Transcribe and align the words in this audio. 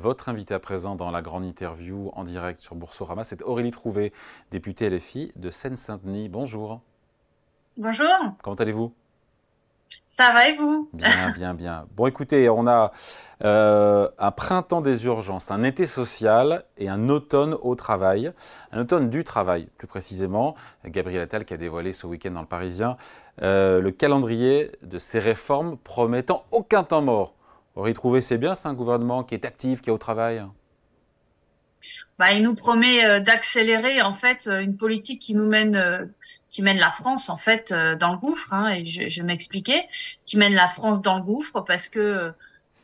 votre 0.00 0.28
invité 0.28 0.54
à 0.54 0.58
présent 0.58 0.96
dans 0.96 1.10
la 1.10 1.22
grande 1.22 1.44
interview 1.44 2.10
en 2.14 2.24
direct 2.24 2.58
sur 2.58 2.74
Boursorama. 2.74 3.22
C'est 3.22 3.42
Aurélie 3.42 3.70
Trouvé, 3.70 4.12
députée 4.50 4.88
LFI 4.88 5.32
de 5.36 5.50
Seine-Saint-Denis. 5.50 6.28
Bonjour. 6.28 6.80
Bonjour. 7.76 8.08
Comment 8.42 8.56
allez-vous? 8.56 8.92
Ça 10.18 10.32
va 10.32 10.48
et 10.48 10.56
vous? 10.56 10.88
Bien, 10.92 11.30
bien, 11.34 11.54
bien. 11.54 11.86
Bon, 11.96 12.06
écoutez, 12.06 12.48
on 12.48 12.66
a 12.66 12.92
euh, 13.44 14.08
un 14.18 14.30
printemps 14.30 14.80
des 14.80 15.04
urgences, 15.04 15.50
un 15.50 15.62
été 15.62 15.86
social 15.86 16.64
et 16.78 16.88
un 16.88 17.08
automne 17.08 17.56
au 17.60 17.74
travail. 17.74 18.32
Un 18.72 18.80
automne 18.80 19.10
du 19.10 19.22
travail, 19.22 19.68
plus 19.76 19.86
précisément. 19.86 20.56
Gabriel 20.84 21.22
Attal 21.22 21.44
qui 21.44 21.54
a 21.54 21.56
dévoilé 21.58 21.92
ce 21.92 22.06
week-end 22.06 22.32
dans 22.32 22.40
le 22.40 22.46
Parisien 22.46 22.96
euh, 23.42 23.80
le 23.80 23.90
calendrier 23.90 24.72
de 24.82 24.98
ces 24.98 25.18
réformes 25.18 25.78
promettant 25.78 26.44
aucun 26.50 26.84
temps 26.84 27.02
mort. 27.02 27.34
Aurait 27.76 27.94
trouvé 27.94 28.20
c'est 28.20 28.38
bien, 28.38 28.54
c'est 28.54 28.68
un 28.68 28.74
gouvernement 28.74 29.24
qui 29.24 29.34
est 29.34 29.44
actif, 29.44 29.80
qui 29.80 29.90
est 29.90 29.92
au 29.92 29.98
travail 29.98 30.44
bah, 32.18 32.32
Il 32.32 32.42
nous 32.42 32.54
promet 32.54 33.04
euh, 33.04 33.20
d'accélérer 33.20 34.02
en 34.02 34.14
fait 34.14 34.48
une 34.48 34.76
politique 34.76 35.20
qui 35.20 35.34
nous 35.34 35.46
mène 35.46 36.12
qui 36.50 36.62
mène 36.62 36.78
la 36.78 36.90
France 36.90 37.28
en 37.28 37.36
fait 37.36 37.72
dans 37.72 38.10
le 38.10 38.18
gouffre, 38.18 38.52
hein, 38.52 38.70
et 38.70 38.84
je, 38.84 39.22
m'expliquais, 39.22 39.86
qui 40.26 40.36
mène 40.36 40.52
la 40.52 40.66
France 40.66 41.00
dans 41.00 41.16
le 41.16 41.22
gouffre 41.22 41.60
parce 41.60 41.88
que 41.88 42.32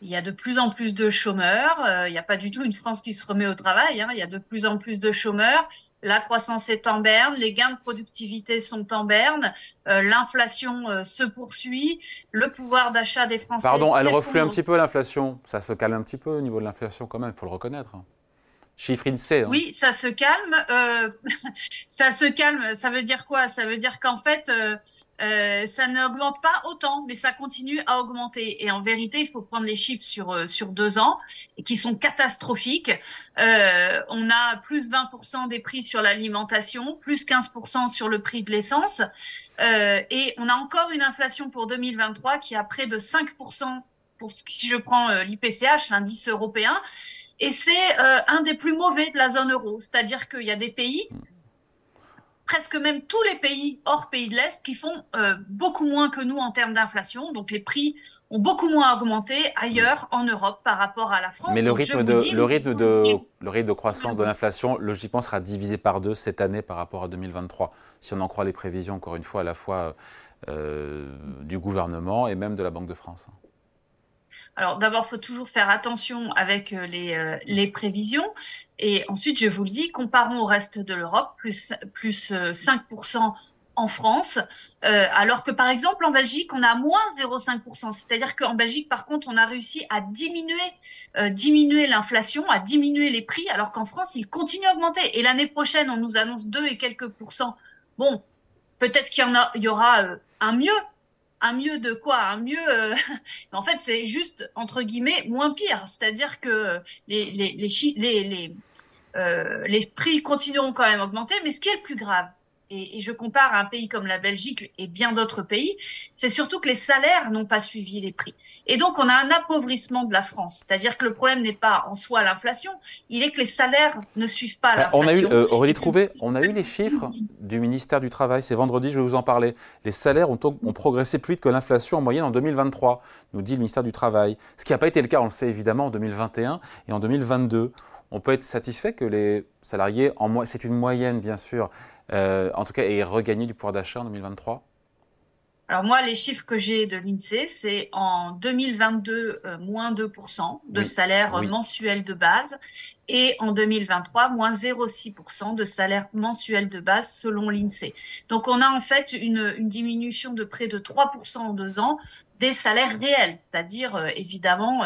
il 0.03 0.09
y 0.09 0.17
a 0.17 0.23
de 0.23 0.31
plus 0.31 0.59
en 0.59 0.71
plus 0.71 0.95
de 0.95 1.11
chômeurs. 1.11 1.85
Euh, 1.85 2.09
il 2.09 2.13
n'y 2.13 2.19
a 2.19 2.23
pas 2.23 2.37
du 2.37 2.51
tout 2.51 2.63
une 2.65 2.73
France 2.73 3.03
qui 3.03 3.15
se 3.15 3.27
remet 3.27 3.47
au 3.47 3.55
travail. 3.55 4.01
Hein. 4.01 4.09
Il 4.13 4.19
y 4.19 4.23
a 4.23 4.27
de 4.27 4.39
plus 4.39 4.67
en 4.67 4.79
plus 4.79 5.01
de 5.01 5.13
chômeurs. 5.13 5.69
La 6.07 6.21
croissance 6.21 6.69
est 6.69 6.87
en 6.87 7.01
berne, 7.01 7.35
les 7.35 7.53
gains 7.53 7.73
de 7.73 7.79
productivité 7.79 8.61
sont 8.61 8.93
en 8.93 9.05
berne, 9.05 9.53
euh, 9.89 10.03
l'inflation 10.03 10.89
euh, 10.89 11.03
se 11.03 11.25
poursuit, 11.25 12.01
le 12.31 12.53
pouvoir 12.53 12.93
d'achat 12.93 13.27
des 13.27 13.41
Français. 13.41 13.67
Pardon, 13.67 13.97
elle 13.97 14.07
reflue 14.07 14.39
un 14.39 14.47
petit 14.47 14.63
peu 14.63 14.77
l'inflation. 14.77 15.41
Ça 15.47 15.61
se 15.61 15.73
calme 15.73 15.95
un 15.95 16.03
petit 16.03 16.17
peu 16.17 16.31
au 16.31 16.41
niveau 16.41 16.61
de 16.61 16.65
l'inflation 16.65 17.09
quand 17.09 17.19
même, 17.19 17.33
il 17.35 17.39
faut 17.39 17.47
le 17.47 17.51
reconnaître. 17.51 17.91
Chiffre 18.77 19.09
INSEE. 19.09 19.43
Hein. 19.43 19.49
Oui, 19.49 19.73
ça 19.73 19.91
se 19.91 20.07
calme. 20.07 20.55
ça 21.89 22.13
se 22.13 22.27
calme. 22.27 22.77
Ça 22.77 22.91
veut 22.91 23.03
dire 23.03 23.27
quoi? 23.27 23.49
Ça 23.49 23.67
veut 23.67 23.77
dire 23.77 23.99
qu'en 23.99 24.19
fait, 24.19 24.49
euh, 25.23 25.67
ça 25.67 25.87
n'augmente 25.87 26.43
pas 26.43 26.69
autant, 26.69 27.05
mais 27.07 27.15
ça 27.15 27.33
continue 27.33 27.81
à 27.87 28.01
augmenter. 28.01 28.65
Et 28.65 28.71
en 28.71 28.83
vérité, 28.83 29.21
il 29.21 29.29
faut 29.29 29.41
prendre 29.41 29.65
les 29.65 29.77
chiffres 29.77 30.05
sur 30.05 30.33
euh, 30.33 30.47
sur 30.47 30.69
deux 30.69 30.99
ans 30.99 31.19
qui 31.65 31.77
sont 31.77 31.95
catastrophiques. 31.97 32.93
Euh, 33.39 34.03
on 34.09 34.29
a 34.31 34.57
plus 34.59 34.91
20% 34.91 35.49
des 35.49 35.59
prix 35.59 35.83
sur 35.83 36.03
l'alimentation, 36.03 36.97
plus 36.97 37.25
15% 37.25 37.89
sur 37.89 38.09
le 38.09 38.21
prix 38.21 38.43
de 38.43 38.51
l'essence, 38.51 39.01
euh, 39.61 40.03
et 40.11 40.35
on 40.37 40.49
a 40.49 40.55
encore 40.55 40.91
une 40.91 41.03
inflation 41.03 41.49
pour 41.49 41.67
2023 41.67 42.39
qui 42.39 42.55
a 42.55 42.65
près 42.65 42.87
de 42.87 42.99
5% 42.99 43.83
pour 44.19 44.33
si 44.47 44.69
je 44.69 44.77
prends 44.77 45.09
euh, 45.11 45.25
l'IPCH, 45.25 45.91
l'indice 45.91 46.29
européen. 46.29 46.77
Et 47.39 47.51
c'est 47.51 47.99
un 47.99 48.41
des 48.41 48.55
plus 48.55 48.75
mauvais 48.75 49.11
de 49.11 49.19
la 49.19 49.29
zone 49.29 49.53
euro, 49.53 49.79
c'est-à-dire 49.83 50.27
qu'il 50.31 50.41
y 50.45 50.51
a 50.51 50.57
des 50.57 50.71
pays 50.71 51.07
presque 52.47 52.77
même 52.77 53.03
tous 53.03 53.23
les 53.23 53.37
pays 53.37 53.81
hors 53.85 54.09
pays 54.09 54.29
de 54.29 54.35
l'Est 54.35 54.61
qui 54.65 54.75
font 54.75 55.05
euh, 55.17 55.35
beaucoup 55.49 55.87
moins 55.87 56.09
que 56.09 56.21
nous 56.21 56.39
en 56.39 56.53
termes 56.53 56.73
d'inflation. 56.73 57.33
Donc 57.33 57.51
les 57.51 57.61
prix 57.61 57.97
ont 58.31 58.39
beaucoup 58.39 58.69
moins 58.69 58.95
augmenté 58.97 59.53
ailleurs 59.57 60.09
en 60.11 60.25
Europe 60.25 60.61
par 60.65 60.79
rapport 60.79 61.13
à 61.13 61.21
la 61.21 61.31
France. 61.31 61.53
Mais 61.55 61.63
le 61.63 61.73
rythme, 61.73 62.03
de, 62.03 62.35
le, 62.35 62.45
rythme 62.45 62.75
de, 62.75 63.19
le 63.41 63.51
rythme 63.51 63.69
de 63.69 63.73
croissance 63.73 64.17
de 64.17 64.25
l'inflation, 64.25 64.79
logiquement, 64.79 65.23
sera 65.23 65.41
divisé 65.41 65.77
par 65.77 66.01
deux 66.01 66.15
cette 66.15 66.41
année 66.41 66.63
par 66.63 66.77
rapport 66.77 67.05
à 67.05 67.09
2023, 67.09 67.73
si 68.01 68.15
on 68.15 68.21
en 68.21 68.29
croit 68.29 68.45
les 68.45 68.53
prévisions, 68.53 68.95
encore 68.95 69.17
une 69.17 69.25
fois, 69.25 69.43
à 69.43 69.45
la 69.45 69.55
fois 69.55 69.95
euh, 70.49 71.09
du 71.43 71.59
gouvernement 71.59 72.27
et 72.29 72.35
même 72.35 72.57
de 72.57 72.63
la 72.63 72.71
Banque 72.71 72.87
de 72.87 72.95
France. 72.95 73.27
Alors 74.57 74.79
d'abord, 74.79 75.07
faut 75.07 75.19
toujours 75.19 75.51
faire 75.51 75.69
attention 75.69 76.33
avec 76.33 76.73
euh, 76.73 76.87
les, 76.87 77.15
euh, 77.15 77.37
les, 77.45 77.67
prévisions. 77.67 78.27
Et 78.79 79.05
ensuite, 79.09 79.39
je 79.39 79.49
vous 79.49 79.65
le 79.65 79.71
dis, 79.71 79.93
comparons 79.93 80.39
au 80.39 80.47
reste 80.47 80.79
de 80.79 80.95
l'Europe, 80.95 81.35
plus, 81.37 81.75
plus 81.93 82.33
5% 82.33 83.17
euh, 83.17 83.21
en 83.79 83.89
France, 83.89 84.39
alors 84.81 85.43
que 85.43 85.51
par 85.51 85.69
exemple 85.69 86.07
en 86.07 86.11
Belgique, 86.11 86.51
on 86.55 86.63
a 86.63 86.75
moins 86.75 87.03
0,5%. 87.19 87.93
C'est-à-dire 87.93 88.35
qu'en 88.35 88.55
Belgique, 88.55 88.89
par 88.89 89.05
contre, 89.05 89.29
on 89.29 89.37
a 89.37 89.45
réussi 89.45 89.85
à 89.91 90.01
diminuer, 90.01 90.55
diminuer 91.31 91.87
l'inflation, 91.87 92.49
à 92.49 92.59
diminuer 92.59 93.11
les 93.11 93.21
prix, 93.21 93.47
alors 93.51 93.73
qu'en 93.73 93.85
France, 93.85 94.15
il 94.15 94.27
continue 94.29 94.67
à 94.67 94.73
augmenter. 94.73 95.19
Et 95.19 95.23
l'année 95.23 95.47
prochaine, 95.47 95.91
on 95.91 95.99
nous 95.99 96.17
annonce 96.17 96.47
2 96.47 96.67
et 96.69 96.79
quelques 96.79 97.09
pourcents. 97.09 97.55
Bon, 97.99 98.23
peut-être 98.79 99.11
qu'il 99.11 99.27
y 99.57 99.69
aura 99.69 100.05
un 100.41 100.53
mieux, 100.53 100.79
mieux 101.53 101.79
de 101.79 101.93
quoi 101.93 102.23
Un 102.23 102.39
mieux, 102.39 102.69
euh, 102.69 102.95
en 103.53 103.63
fait, 103.63 103.79
c'est 103.81 104.05
juste 104.07 104.51
entre 104.55 104.83
guillemets 104.83 105.25
moins 105.29 105.53
pire. 105.55 105.85
C'est-à-dire 105.89 106.41
que 106.41 106.81
les 107.09 107.31
les 107.31 107.53
les 107.53 107.69
les, 107.97 108.25
les, 108.25 108.55
euh, 109.17 109.67
les 109.67 109.87
prix 109.87 110.23
continueront 110.23 110.73
quand 110.73 110.89
même 110.89 111.01
à 111.01 111.05
augmenter, 111.05 111.35
mais 111.45 111.53
ce 111.53 111.61
qui 111.61 111.69
est 111.69 111.77
le 111.77 111.83
plus 111.83 111.97
grave, 111.97 112.29
et, 112.71 113.01
je 113.01 113.13
compare 113.13 113.55
un 113.55 113.65
pays 113.65 113.89
comme 113.89 114.07
la 114.07 114.19
Belgique 114.19 114.73
et 114.79 114.87
bien 114.87 115.13
d'autres 115.13 115.43
pays, 115.43 115.77
c'est 116.15 116.29
surtout 116.29 116.61
que 116.61 116.69
les 116.69 116.75
salaires 116.75 117.31
n'ont 117.31 117.45
pas 117.45 117.61
suivi 117.61 118.01
les 118.01 118.13
prix. 118.13 118.35
Et 118.67 118.77
donc, 118.77 118.99
on 118.99 119.09
a 119.09 119.15
un 119.15 119.31
appauvrissement 119.31 120.05
de 120.05 120.13
la 120.13 120.23
France. 120.23 120.65
C'est-à-dire 120.67 120.99
que 120.99 121.05
le 121.05 121.15
problème 121.15 121.43
n'est 121.43 121.53
pas 121.53 121.85
en 121.89 121.95
soi 121.95 122.23
l'inflation, 122.23 122.73
il 123.09 123.23
est 123.23 123.31
que 123.31 123.39
les 123.39 123.47
salaires 123.47 124.01
ne 124.17 124.27
suivent 124.27 124.59
pas 124.59 124.75
l'inflation. 124.75 124.99
On 124.99 125.07
a 125.07 125.15
eu, 125.15 125.27
euh, 125.27 125.47
Aurélie 125.51 125.75
Trouvé, 125.75 126.11
on 126.21 126.35
a 126.35 126.41
eu 126.41 126.53
les 126.53 126.65
chiffres 126.65 127.11
du 127.41 127.61
ministère 127.61 128.01
du 128.01 128.11
Travail. 128.11 128.43
C'est 128.43 128.57
vendredi, 128.57 128.91
je 128.91 128.97
vais 128.97 129.05
vous 129.05 129.15
en 129.15 129.23
parler. 129.23 129.55
Les 129.85 129.93
salaires 129.93 130.31
ont, 130.31 130.39
ont 130.43 130.73
progressé 130.73 131.19
plus 131.19 131.35
vite 131.35 131.43
que 131.43 131.49
l'inflation 131.49 131.99
en 131.99 132.01
moyenne 132.01 132.25
en 132.25 132.31
2023, 132.31 133.03
nous 133.35 133.43
dit 133.43 133.53
le 133.53 133.59
ministère 133.59 133.85
du 133.85 133.93
Travail. 133.93 134.37
Ce 134.57 134.65
qui 134.65 134.73
n'a 134.73 134.79
pas 134.79 134.89
été 134.89 135.01
le 135.01 135.09
cas, 135.09 135.21
on 135.21 135.27
le 135.27 135.31
sait 135.31 135.49
évidemment, 135.49 135.87
en 135.87 135.91
2021 135.91 136.61
et 136.89 136.93
en 136.93 136.99
2022. 136.99 137.73
On 138.11 138.21
peut 138.21 138.33
être 138.33 138.43
satisfait 138.43 138.93
que 138.93 139.05
les 139.05 139.45
salariés, 139.63 140.13
en 140.17 140.45
c'est 140.45 140.65
une 140.65 140.75
moyenne 140.75 141.21
bien 141.21 141.37
sûr, 141.37 141.71
euh, 142.13 142.51
en 142.55 142.65
tout 142.65 142.73
cas, 142.73 142.85
et 142.85 143.03
regagner 143.03 143.47
du 143.47 143.55
pouvoir 143.55 143.73
d'achat 143.73 144.01
en 144.01 144.05
2023 144.05 144.63
alors 145.69 145.83
moi, 145.83 146.01
les 146.01 146.15
chiffres 146.15 146.45
que 146.47 146.57
j'ai 146.57 146.87
de 146.87 146.97
l'INSEE, 146.97 147.49
c'est 147.49 147.89
en 147.91 148.31
2022, 148.31 149.41
euh, 149.45 149.59
moins 149.59 149.93
2% 149.93 150.61
de 150.69 150.85
salaire 150.85 151.33
mensuel 151.43 152.05
de 152.05 152.15
base 152.15 152.57
et 153.09 153.35
en 153.41 153.51
2023, 153.51 154.29
moins 154.29 154.53
0,6% 154.53 155.57
de 155.57 155.65
salaire 155.65 156.07
mensuel 156.13 156.69
de 156.69 156.79
base 156.79 157.11
selon 157.11 157.51
l'INSEE. 157.51 157.95
Donc 158.29 158.47
on 158.47 158.61
a 158.61 158.69
en 158.69 158.81
fait 158.81 159.13
une, 159.13 159.55
une, 159.59 159.69
diminution 159.69 160.35
de 160.35 160.45
près 160.45 160.69
de 160.69 160.79
3% 160.79 161.39
en 161.39 161.53
deux 161.53 161.81
ans 161.81 161.99
des 162.39 162.53
salaires 162.53 162.97
réels, 163.01 163.37
c'est-à-dire 163.37 163.97
euh, 163.97 164.09
évidemment 164.15 164.85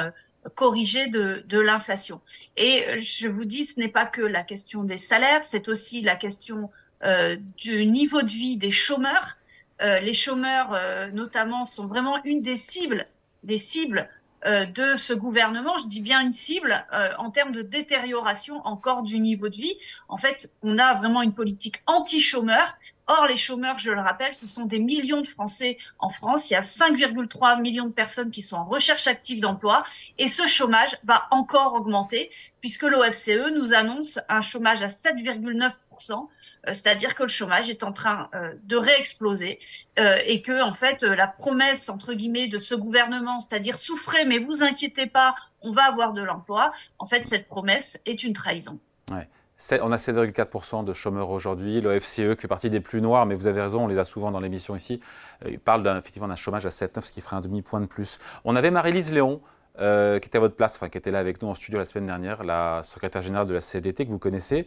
corrigés 0.55 1.09
de, 1.09 1.45
de 1.47 1.61
l'inflation. 1.61 2.21
Et 2.57 2.85
je 2.99 3.29
vous 3.29 3.45
dis, 3.45 3.65
ce 3.65 3.79
n'est 3.79 3.89
pas 3.89 4.07
que 4.07 4.23
la 4.23 4.43
question 4.43 4.85
des 4.85 4.99
salaires, 4.99 5.45
c'est 5.45 5.69
aussi 5.69 6.01
la 6.01 6.17
question 6.17 6.71
euh, 7.03 7.37
du 7.57 7.87
niveau 7.87 8.21
de 8.21 8.29
vie 8.29 8.57
des 8.57 8.71
chômeurs. 8.71 9.39
Euh, 9.81 10.01
les 10.01 10.13
chômeurs, 10.13 10.75
euh, 10.75 11.11
notamment, 11.11 11.65
sont 11.65 11.87
vraiment 11.87 12.23
une 12.25 12.43
des 12.43 12.57
cibles, 12.57 13.07
des 13.43 13.57
cibles 13.57 14.09
de 14.45 14.97
ce 14.97 15.13
gouvernement. 15.13 15.77
Je 15.79 15.87
dis 15.87 16.01
bien 16.01 16.21
une 16.21 16.33
cible 16.33 16.87
en 17.19 17.31
termes 17.31 17.53
de 17.53 17.63
détérioration 17.63 18.65
encore 18.67 19.03
du 19.03 19.19
niveau 19.19 19.49
de 19.49 19.57
vie. 19.57 19.75
En 20.09 20.17
fait, 20.17 20.53
on 20.63 20.79
a 20.79 20.95
vraiment 20.95 21.23
une 21.23 21.35
politique 21.35 21.83
anti-chômeurs. 21.87 22.77
Or, 23.07 23.27
les 23.27 23.37
chômeurs, 23.37 23.79
je 23.79 23.91
le 23.91 24.01
rappelle, 24.01 24.35
ce 24.35 24.47
sont 24.47 24.67
des 24.67 24.79
millions 24.79 25.21
de 25.21 25.27
Français 25.27 25.79
en 25.99 26.11
France. 26.11 26.49
Il 26.49 26.53
y 26.53 26.57
a 26.57 26.63
5,3 26.63 27.61
millions 27.61 27.87
de 27.87 27.93
personnes 27.93 28.31
qui 28.31 28.41
sont 28.41 28.57
en 28.57 28.65
recherche 28.65 29.09
active 29.09 29.41
d'emploi. 29.41 29.85
Et 30.17 30.29
ce 30.29 30.47
chômage 30.47 30.97
va 31.03 31.27
encore 31.33 31.75
augmenter 31.75 32.31
puisque 32.61 32.85
l'OFCE 32.85 33.53
nous 33.55 33.75
annonce 33.75 34.21
un 34.29 34.43
chômage 34.43 34.83
à 34.83 34.89
7,9%. 34.89 36.29
Euh, 36.69 36.75
c'est-à-dire 36.75 37.15
que 37.15 37.23
le 37.23 37.29
chômage 37.29 37.71
est 37.71 37.83
en 37.83 37.93
train 37.93 38.29
euh, 38.35 38.53
de 38.65 38.77
réexploser 38.77 39.59
euh, 39.99 40.19
et 40.25 40.43
que 40.43 40.63
en 40.63 40.75
fait 40.75 41.03
la 41.03 41.27
promesse 41.27 41.89
entre 41.89 42.13
guillemets 42.13 42.49
de 42.49 42.59
ce 42.59 42.75
gouvernement, 42.75 43.41
c'est-à-dire 43.41 43.79
souffrez 43.79 44.25
mais 44.27 44.39
vous 44.39 44.63
inquiétez 44.63 45.07
pas, 45.07 45.35
on 45.63 45.73
va 45.73 45.85
avoir 45.85 46.13
de 46.13 46.23
l'emploi, 46.23 46.73
en 46.99 47.07
fait 47.07 47.25
cette 47.25 47.49
promesse 47.49 47.99
est 48.07 48.23
une 48.23 48.33
trahison. 48.33 48.79
On 49.83 49.93
a 49.93 49.97
7,4% 49.97 50.87
de 50.87 50.95
chômeurs 50.95 51.29
aujourd'hui. 51.29 51.83
L'OFCE, 51.83 52.35
qui 52.35 52.41
fait 52.41 52.49
partie 52.49 52.71
des 52.71 52.81
plus 52.81 53.03
noirs, 53.03 53.27
mais 53.27 53.35
vous 53.35 53.47
avez 53.47 53.61
raison, 53.61 53.85
on 53.85 53.89
les 53.89 53.99
a 53.99 54.07
souvent 54.07 54.31
dans 54.31 54.41
l'émission 54.41 54.75
ici, 54.75 55.03
il 55.47 55.59
parle 55.59 55.87
effectivement 55.99 56.29
d'un 56.29 56.37
chômage 56.37 56.65
à 56.65 56.71
7,9, 56.71 57.05
ce 57.05 57.13
qui 57.13 57.21
ferait 57.21 57.37
un 57.37 57.43
demi-point 57.43 57.83
de 57.83 57.87
plus. 57.87 58.21
On 58.45 58.57
avait 58.57 58.71
Marie-Lise 58.71 59.13
Léon, 59.13 59.43
qui 59.77 59.85
était 59.85 60.37
à 60.39 60.41
votre 60.41 60.57
place, 60.57 60.77
enfin, 60.77 60.89
qui 60.89 60.97
était 60.97 61.11
là 61.11 61.19
avec 61.19 61.43
nous 61.43 61.49
en 61.49 61.55
studio 61.55 61.79
la 61.79 61.85
semaine 61.85 62.07
dernière, 62.07 62.43
la 62.43 62.81
secrétaire 62.85 63.21
générale 63.21 63.49
de 63.49 63.53
la 63.53 63.61
CDT 63.61 64.07
que 64.07 64.11
vous 64.11 64.19
connaissez. 64.19 64.67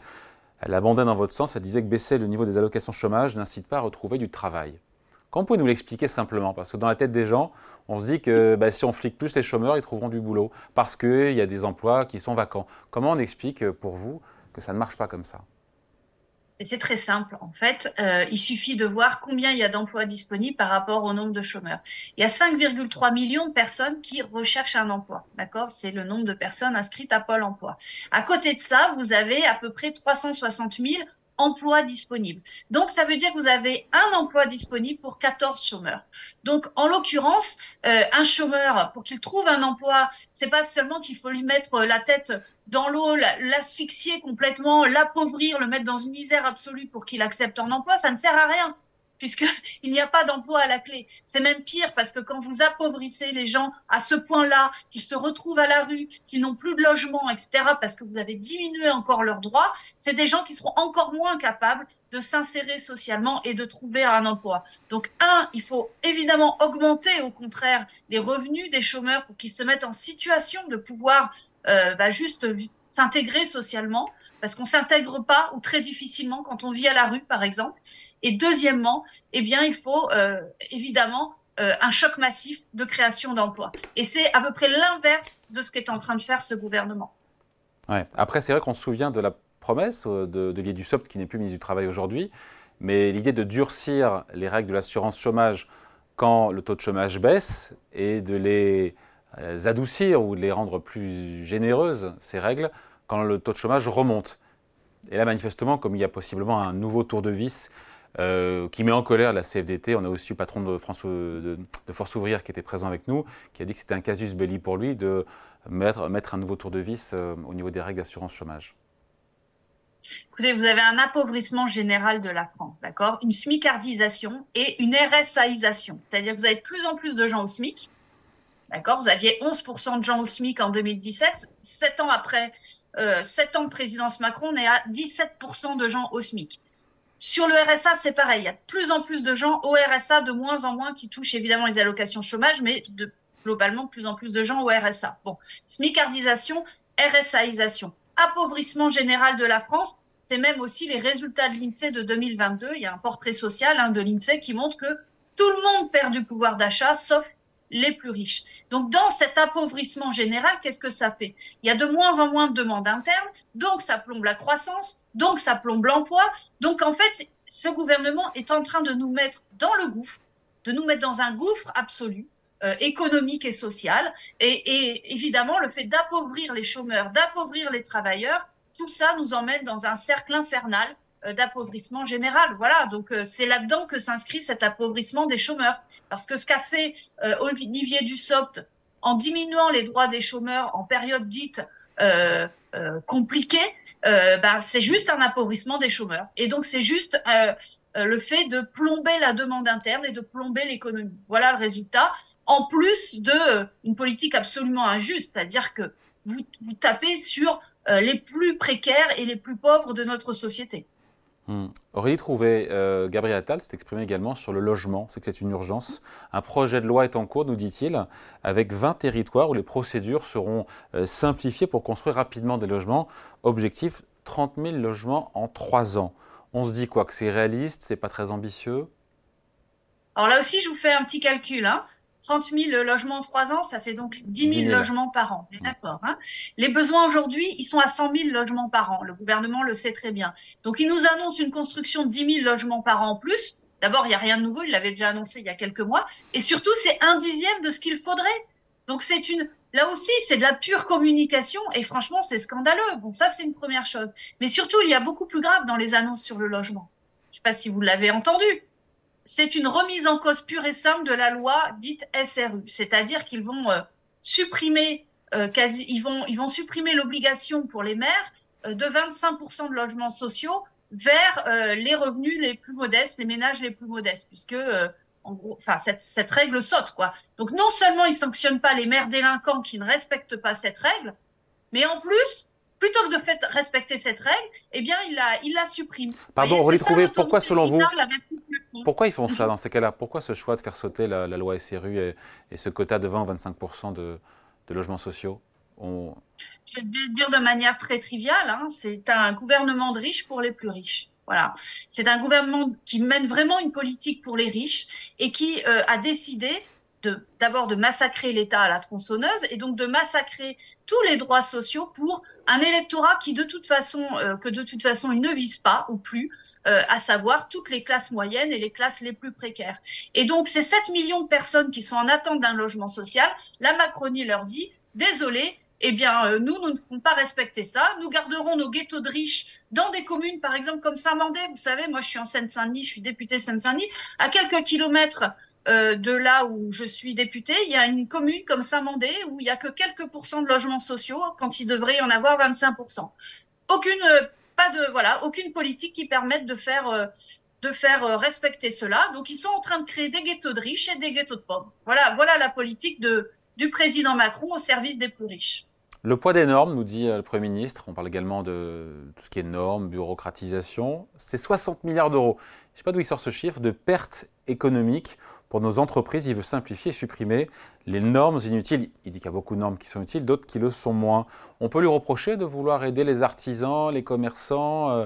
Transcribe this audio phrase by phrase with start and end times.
[0.65, 3.67] Elle abandonne dans votre sens, elle disait que baisser le niveau des allocations chômage n'incite
[3.67, 4.79] pas à retrouver du travail.
[5.29, 6.53] Comment pouvez-vous nous l'expliquer simplement?
[6.53, 7.51] Parce que dans la tête des gens,
[7.89, 10.51] on se dit que bah, si on flique plus les chômeurs, ils trouveront du boulot,
[10.73, 12.65] parce qu'il y a des emplois qui sont vacants.
[12.91, 14.21] Comment on explique pour vous
[14.53, 15.41] que ça ne marche pas comme ça?
[16.63, 17.93] Et c'est très simple, en fait.
[17.99, 21.33] Euh, il suffit de voir combien il y a d'emplois disponibles par rapport au nombre
[21.33, 21.79] de chômeurs.
[22.15, 25.27] Il y a 5,3 millions de personnes qui recherchent un emploi.
[25.35, 25.71] D'accord?
[25.71, 27.77] C'est le nombre de personnes inscrites à Pôle emploi.
[28.11, 31.03] À côté de ça, vous avez à peu près 360 000
[31.37, 32.41] emplois disponibles.
[32.71, 36.05] Donc, ça veut dire que vous avez un emploi disponible pour 14 chômeurs.
[36.45, 41.17] Donc, en l'occurrence, euh, un chômeur, pour qu'il trouve un emploi, c'est pas seulement qu'il
[41.17, 42.31] faut lui mettre la tête
[42.67, 47.71] dans l'eau, l'asphyxier complètement, l'appauvrir, le mettre dans une misère absolue pour qu'il accepte un
[47.71, 48.75] emploi, ça ne sert à rien
[49.23, 51.07] puisqu'il n'y a pas d'emploi à la clé.
[51.25, 55.15] C'est même pire parce que quand vous appauvrissez les gens à ce point-là, qu'ils se
[55.15, 58.89] retrouvent à la rue, qu'ils n'ont plus de logement, etc., parce que vous avez diminué
[58.89, 63.53] encore leurs droits, c'est des gens qui seront encore moins capables de s'insérer socialement et
[63.53, 64.65] de trouver un emploi.
[64.89, 69.63] Donc, un, il faut évidemment augmenter au contraire les revenus des chômeurs pour qu'ils se
[69.63, 71.33] mettent en situation de pouvoir
[71.67, 72.45] euh, bah, juste
[72.85, 74.09] s'intégrer socialement,
[74.41, 77.81] parce qu'on s'intègre pas ou très difficilement quand on vit à la rue, par exemple.
[78.21, 83.71] Et deuxièmement, eh bien, il faut euh, évidemment euh, un choc massif de création d'emplois.
[83.95, 87.13] Et c'est à peu près l'inverse de ce qu'est en train de faire ce gouvernement.
[88.15, 91.37] Après, c'est vrai qu'on se souvient de la promesse de, de Dussopt, qui n'est plus
[91.37, 92.31] ministre du Travail aujourd'hui,
[92.79, 95.67] mais l'idée de durcir les règles de l'assurance chômage
[96.15, 98.95] quand le taux de chômage baisse et de les
[99.37, 102.71] adoucir ou les rendre plus généreuses, ces règles,
[103.07, 104.39] quand le taux de chômage remonte.
[105.11, 107.69] Et là, manifestement, comme il y a possiblement un nouveau tour de vis
[108.19, 109.95] euh, qui met en colère la CFDT.
[109.95, 111.57] On a aussi le patron de, France, de,
[111.91, 114.59] Force ouvrière qui était présent avec nous, qui a dit que c'était un casus belli
[114.59, 115.25] pour lui de
[115.67, 118.75] mettre, mettre un nouveau tour de vis euh, au niveau des règles d'assurance chômage.
[120.29, 123.17] Écoutez, vous avez un appauvrissement général de la France, d'accord?
[123.23, 125.97] Une smicardisation et une RSAisation.
[126.01, 127.89] C'est-à-dire que vous avez de plus en plus de gens au SMIC,
[128.69, 131.47] d'accord Vous aviez 11% de gens au SMIC en 2017.
[131.61, 132.53] Sept ans après,
[132.97, 136.59] euh, 7 ans de présidence Macron, on est à 17% de gens au SMIC.
[137.19, 138.41] Sur le RSA, c'est pareil.
[138.41, 140.93] Il y a de plus en plus de gens au RSA, de moins en moins
[140.93, 143.11] qui touchent évidemment les allocations chômage, mais de,
[143.43, 145.19] globalement de plus en plus de gens au RSA.
[145.23, 146.65] Bon, smicardisation,
[146.99, 149.95] RSAisation, appauvrissement général de la France.
[150.21, 152.71] C'est même aussi les résultats de l'INSEE de 2022.
[152.75, 154.99] Il y a un portrait social hein, de l'INSEE qui montre que
[155.35, 157.25] tout le monde perd du pouvoir d'achat, sauf
[157.73, 158.43] les plus riches.
[158.69, 161.35] Donc, dans cet appauvrissement général, qu'est-ce que ça fait?
[161.61, 164.97] Il y a de moins en moins de demandes internes, donc ça plombe la croissance,
[165.15, 166.23] donc ça plombe l'emploi.
[166.61, 170.21] Donc, en fait, ce gouvernement est en train de nous mettre dans le gouffre,
[170.63, 172.27] de nous mettre dans un gouffre absolu,
[172.63, 174.13] euh, économique et social.
[174.39, 178.47] Et, évidemment, le fait d'appauvrir les chômeurs, d'appauvrir les travailleurs,
[178.77, 180.95] tout ça nous emmène dans un cercle infernal
[181.31, 182.55] d'appauvrissement général.
[182.57, 185.81] Voilà, donc euh, c'est là-dedans que s'inscrit cet appauvrissement des chômeurs.
[186.13, 186.93] Parce que ce qu'a fait
[187.23, 188.63] euh, Olivier Dussopt
[189.01, 191.59] en diminuant les droits des chômeurs en période dite
[191.99, 193.73] euh, euh, compliquée,
[194.03, 196.27] ben, c'est juste un appauvrissement des chômeurs.
[196.37, 197.19] Et donc c'est juste
[197.95, 201.17] le fait de plomber la demande interne et de plomber l'économie.
[201.29, 202.11] Voilà le résultat.
[202.45, 205.93] En plus de une politique absolument injuste, c'est-à-dire que
[206.25, 206.45] vous
[206.79, 210.85] tapez sur les plus précaires et les plus pauvres de notre société.
[211.47, 211.67] Hmm.
[211.91, 215.07] Aurélie Trouvé, euh, Gabriel Attal s'est exprimé également sur le logement.
[215.09, 216.01] C'est que c'est une urgence.
[216.31, 218.05] Un projet de loi est en cours, nous dit-il,
[218.43, 223.09] avec 20 territoires où les procédures seront euh, simplifiées pour construire rapidement des logements.
[223.43, 226.13] Objectif 30 000 logements en 3 ans.
[226.53, 227.03] On se dit quoi?
[227.03, 228.87] Que c'est réaliste, c'est pas très ambitieux?
[230.15, 231.65] Alors là aussi, je vous fais un petit calcul.
[231.65, 231.83] Hein.
[232.23, 235.49] 30 000 logements en trois ans, ça fait donc 10 000, logements par an.
[235.61, 235.99] D'accord.
[236.03, 236.17] Hein
[236.57, 239.03] les besoins aujourd'hui, ils sont à 100 000 logements par an.
[239.03, 240.33] Le gouvernement le sait très bien.
[240.63, 243.57] Donc, il nous annonce une construction de 10 000 logements par an en plus.
[243.81, 244.63] D'abord, il n'y a rien de nouveau.
[244.63, 246.05] Il l'avait déjà annoncé il y a quelques mois.
[246.33, 248.29] Et surtout, c'est un dixième de ce qu'il faudrait.
[248.87, 251.61] Donc, c'est une, là aussi, c'est de la pure communication.
[251.73, 252.95] Et franchement, c'est scandaleux.
[253.01, 254.09] Bon, ça, c'est une première chose.
[254.39, 256.89] Mais surtout, il y a beaucoup plus grave dans les annonces sur le logement.
[257.31, 258.45] Je ne sais pas si vous l'avez entendu
[259.25, 263.43] c'est une remise en cause pure et simple de la loi dite SRU, c'est-à-dire qu'ils
[263.43, 263.81] vont euh,
[264.21, 268.33] supprimer euh, quasi, ils vont, ils vont supprimer l'obligation pour les maires
[268.65, 271.43] euh, de 25% de logements sociaux vers
[271.75, 274.55] les revenus les plus modestes, les ménages les plus modestes, puisque
[275.23, 277.15] en gros, enfin cette, cette règle saute quoi.
[277.37, 281.15] Donc non seulement ils sanctionnent pas les maires délinquants qui ne respectent pas cette règle,
[281.71, 282.47] mais en plus
[282.83, 286.11] plutôt que de fait respecter cette règle, eh bien, il la, il la supprime.
[286.35, 287.81] Pardon, on va trouver pourquoi, selon vous,
[288.85, 289.91] pourquoi ils font ça dans ces cas-là?
[289.91, 292.15] Pourquoi ce choix de faire sauter la, loi SRU et,
[292.51, 294.19] et, ce quota de 20-25% de,
[294.67, 295.41] de, logements sociaux?
[295.77, 296.13] On...
[296.65, 300.51] Je vais dire de manière très triviale, hein, c'est un gouvernement de riches pour les
[300.51, 301.09] plus riches.
[301.25, 301.55] Voilà.
[301.89, 304.87] C'est un gouvernement qui mène vraiment une politique pour les riches
[305.19, 306.63] et qui euh, a décidé
[307.39, 311.85] d'abord de, massacrer l'État à la tronçonneuse et donc de massacrer tous les droits sociaux
[311.85, 315.57] pour un électorat qui de toute façon euh, que de toute façon il ne vise
[315.57, 316.29] pas ou plus
[316.65, 319.77] à savoir toutes les classes moyennes et les classes les plus précaires.
[320.13, 323.29] Et donc, ces 7 millions de personnes qui sont en attente d'un logement social,
[323.59, 327.83] la Macronie leur dit, désolé, eh bien, euh, nous, nous ne ferons pas respecter ça.
[328.01, 331.39] Nous garderons nos ghettos de riches dans des communes, par exemple, comme Saint-Mandé.
[331.51, 333.87] Vous savez, moi, je suis en Seine-Saint-Denis, je suis députée Seine-Saint-Denis.
[334.17, 335.25] À quelques kilomètres
[335.67, 339.41] euh, de là où je suis députée, il y a une commune comme Saint-Mandé où
[339.41, 342.39] il y a que quelques pourcents de logements sociaux quand il devrait y en avoir
[342.39, 343.09] 25%.
[343.67, 344.21] Aucune, euh,
[344.55, 347.11] pas de, voilà, aucune politique qui permette de faire,
[347.61, 349.09] de faire respecter cela.
[349.13, 351.41] Donc, ils sont en train de créer des ghettos de riches et des ghettos de
[351.41, 351.71] pauvres.
[351.85, 355.65] Voilà, voilà la politique de, du président Macron au service des plus riches.
[356.05, 359.23] Le poids des normes, nous dit euh, le Premier ministre, on parle également de tout
[359.23, 362.37] ce qui est normes, bureaucratisation, c'est 60 milliards d'euros.
[362.39, 365.17] Je ne sais pas d'où il sort ce chiffre de pertes économiques
[365.53, 366.25] pour nos entreprises.
[366.25, 367.47] Il veut simplifier et supprimer
[367.85, 368.89] les normes inutiles.
[369.05, 370.93] Il dit qu'il y a beaucoup de normes qui sont utiles, d'autres qui le sont
[370.93, 371.27] moins.
[371.59, 375.05] On peut lui reprocher de vouloir aider les artisans, les commerçants, euh,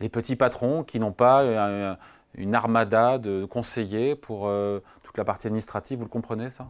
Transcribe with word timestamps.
les 0.00 0.10
petits 0.10 0.36
patrons 0.36 0.84
qui 0.84 1.00
n'ont 1.00 1.12
pas 1.12 1.40
euh, 1.40 1.94
une 2.34 2.54
armada 2.54 3.16
de 3.16 3.46
conseillers 3.46 4.16
pour 4.16 4.52
toute 5.02 5.16
la 5.16 5.24
partie 5.24 5.46
administrative. 5.46 5.96
Vous 5.96 6.04
le 6.04 6.10
comprenez 6.10 6.50
ça? 6.50 6.68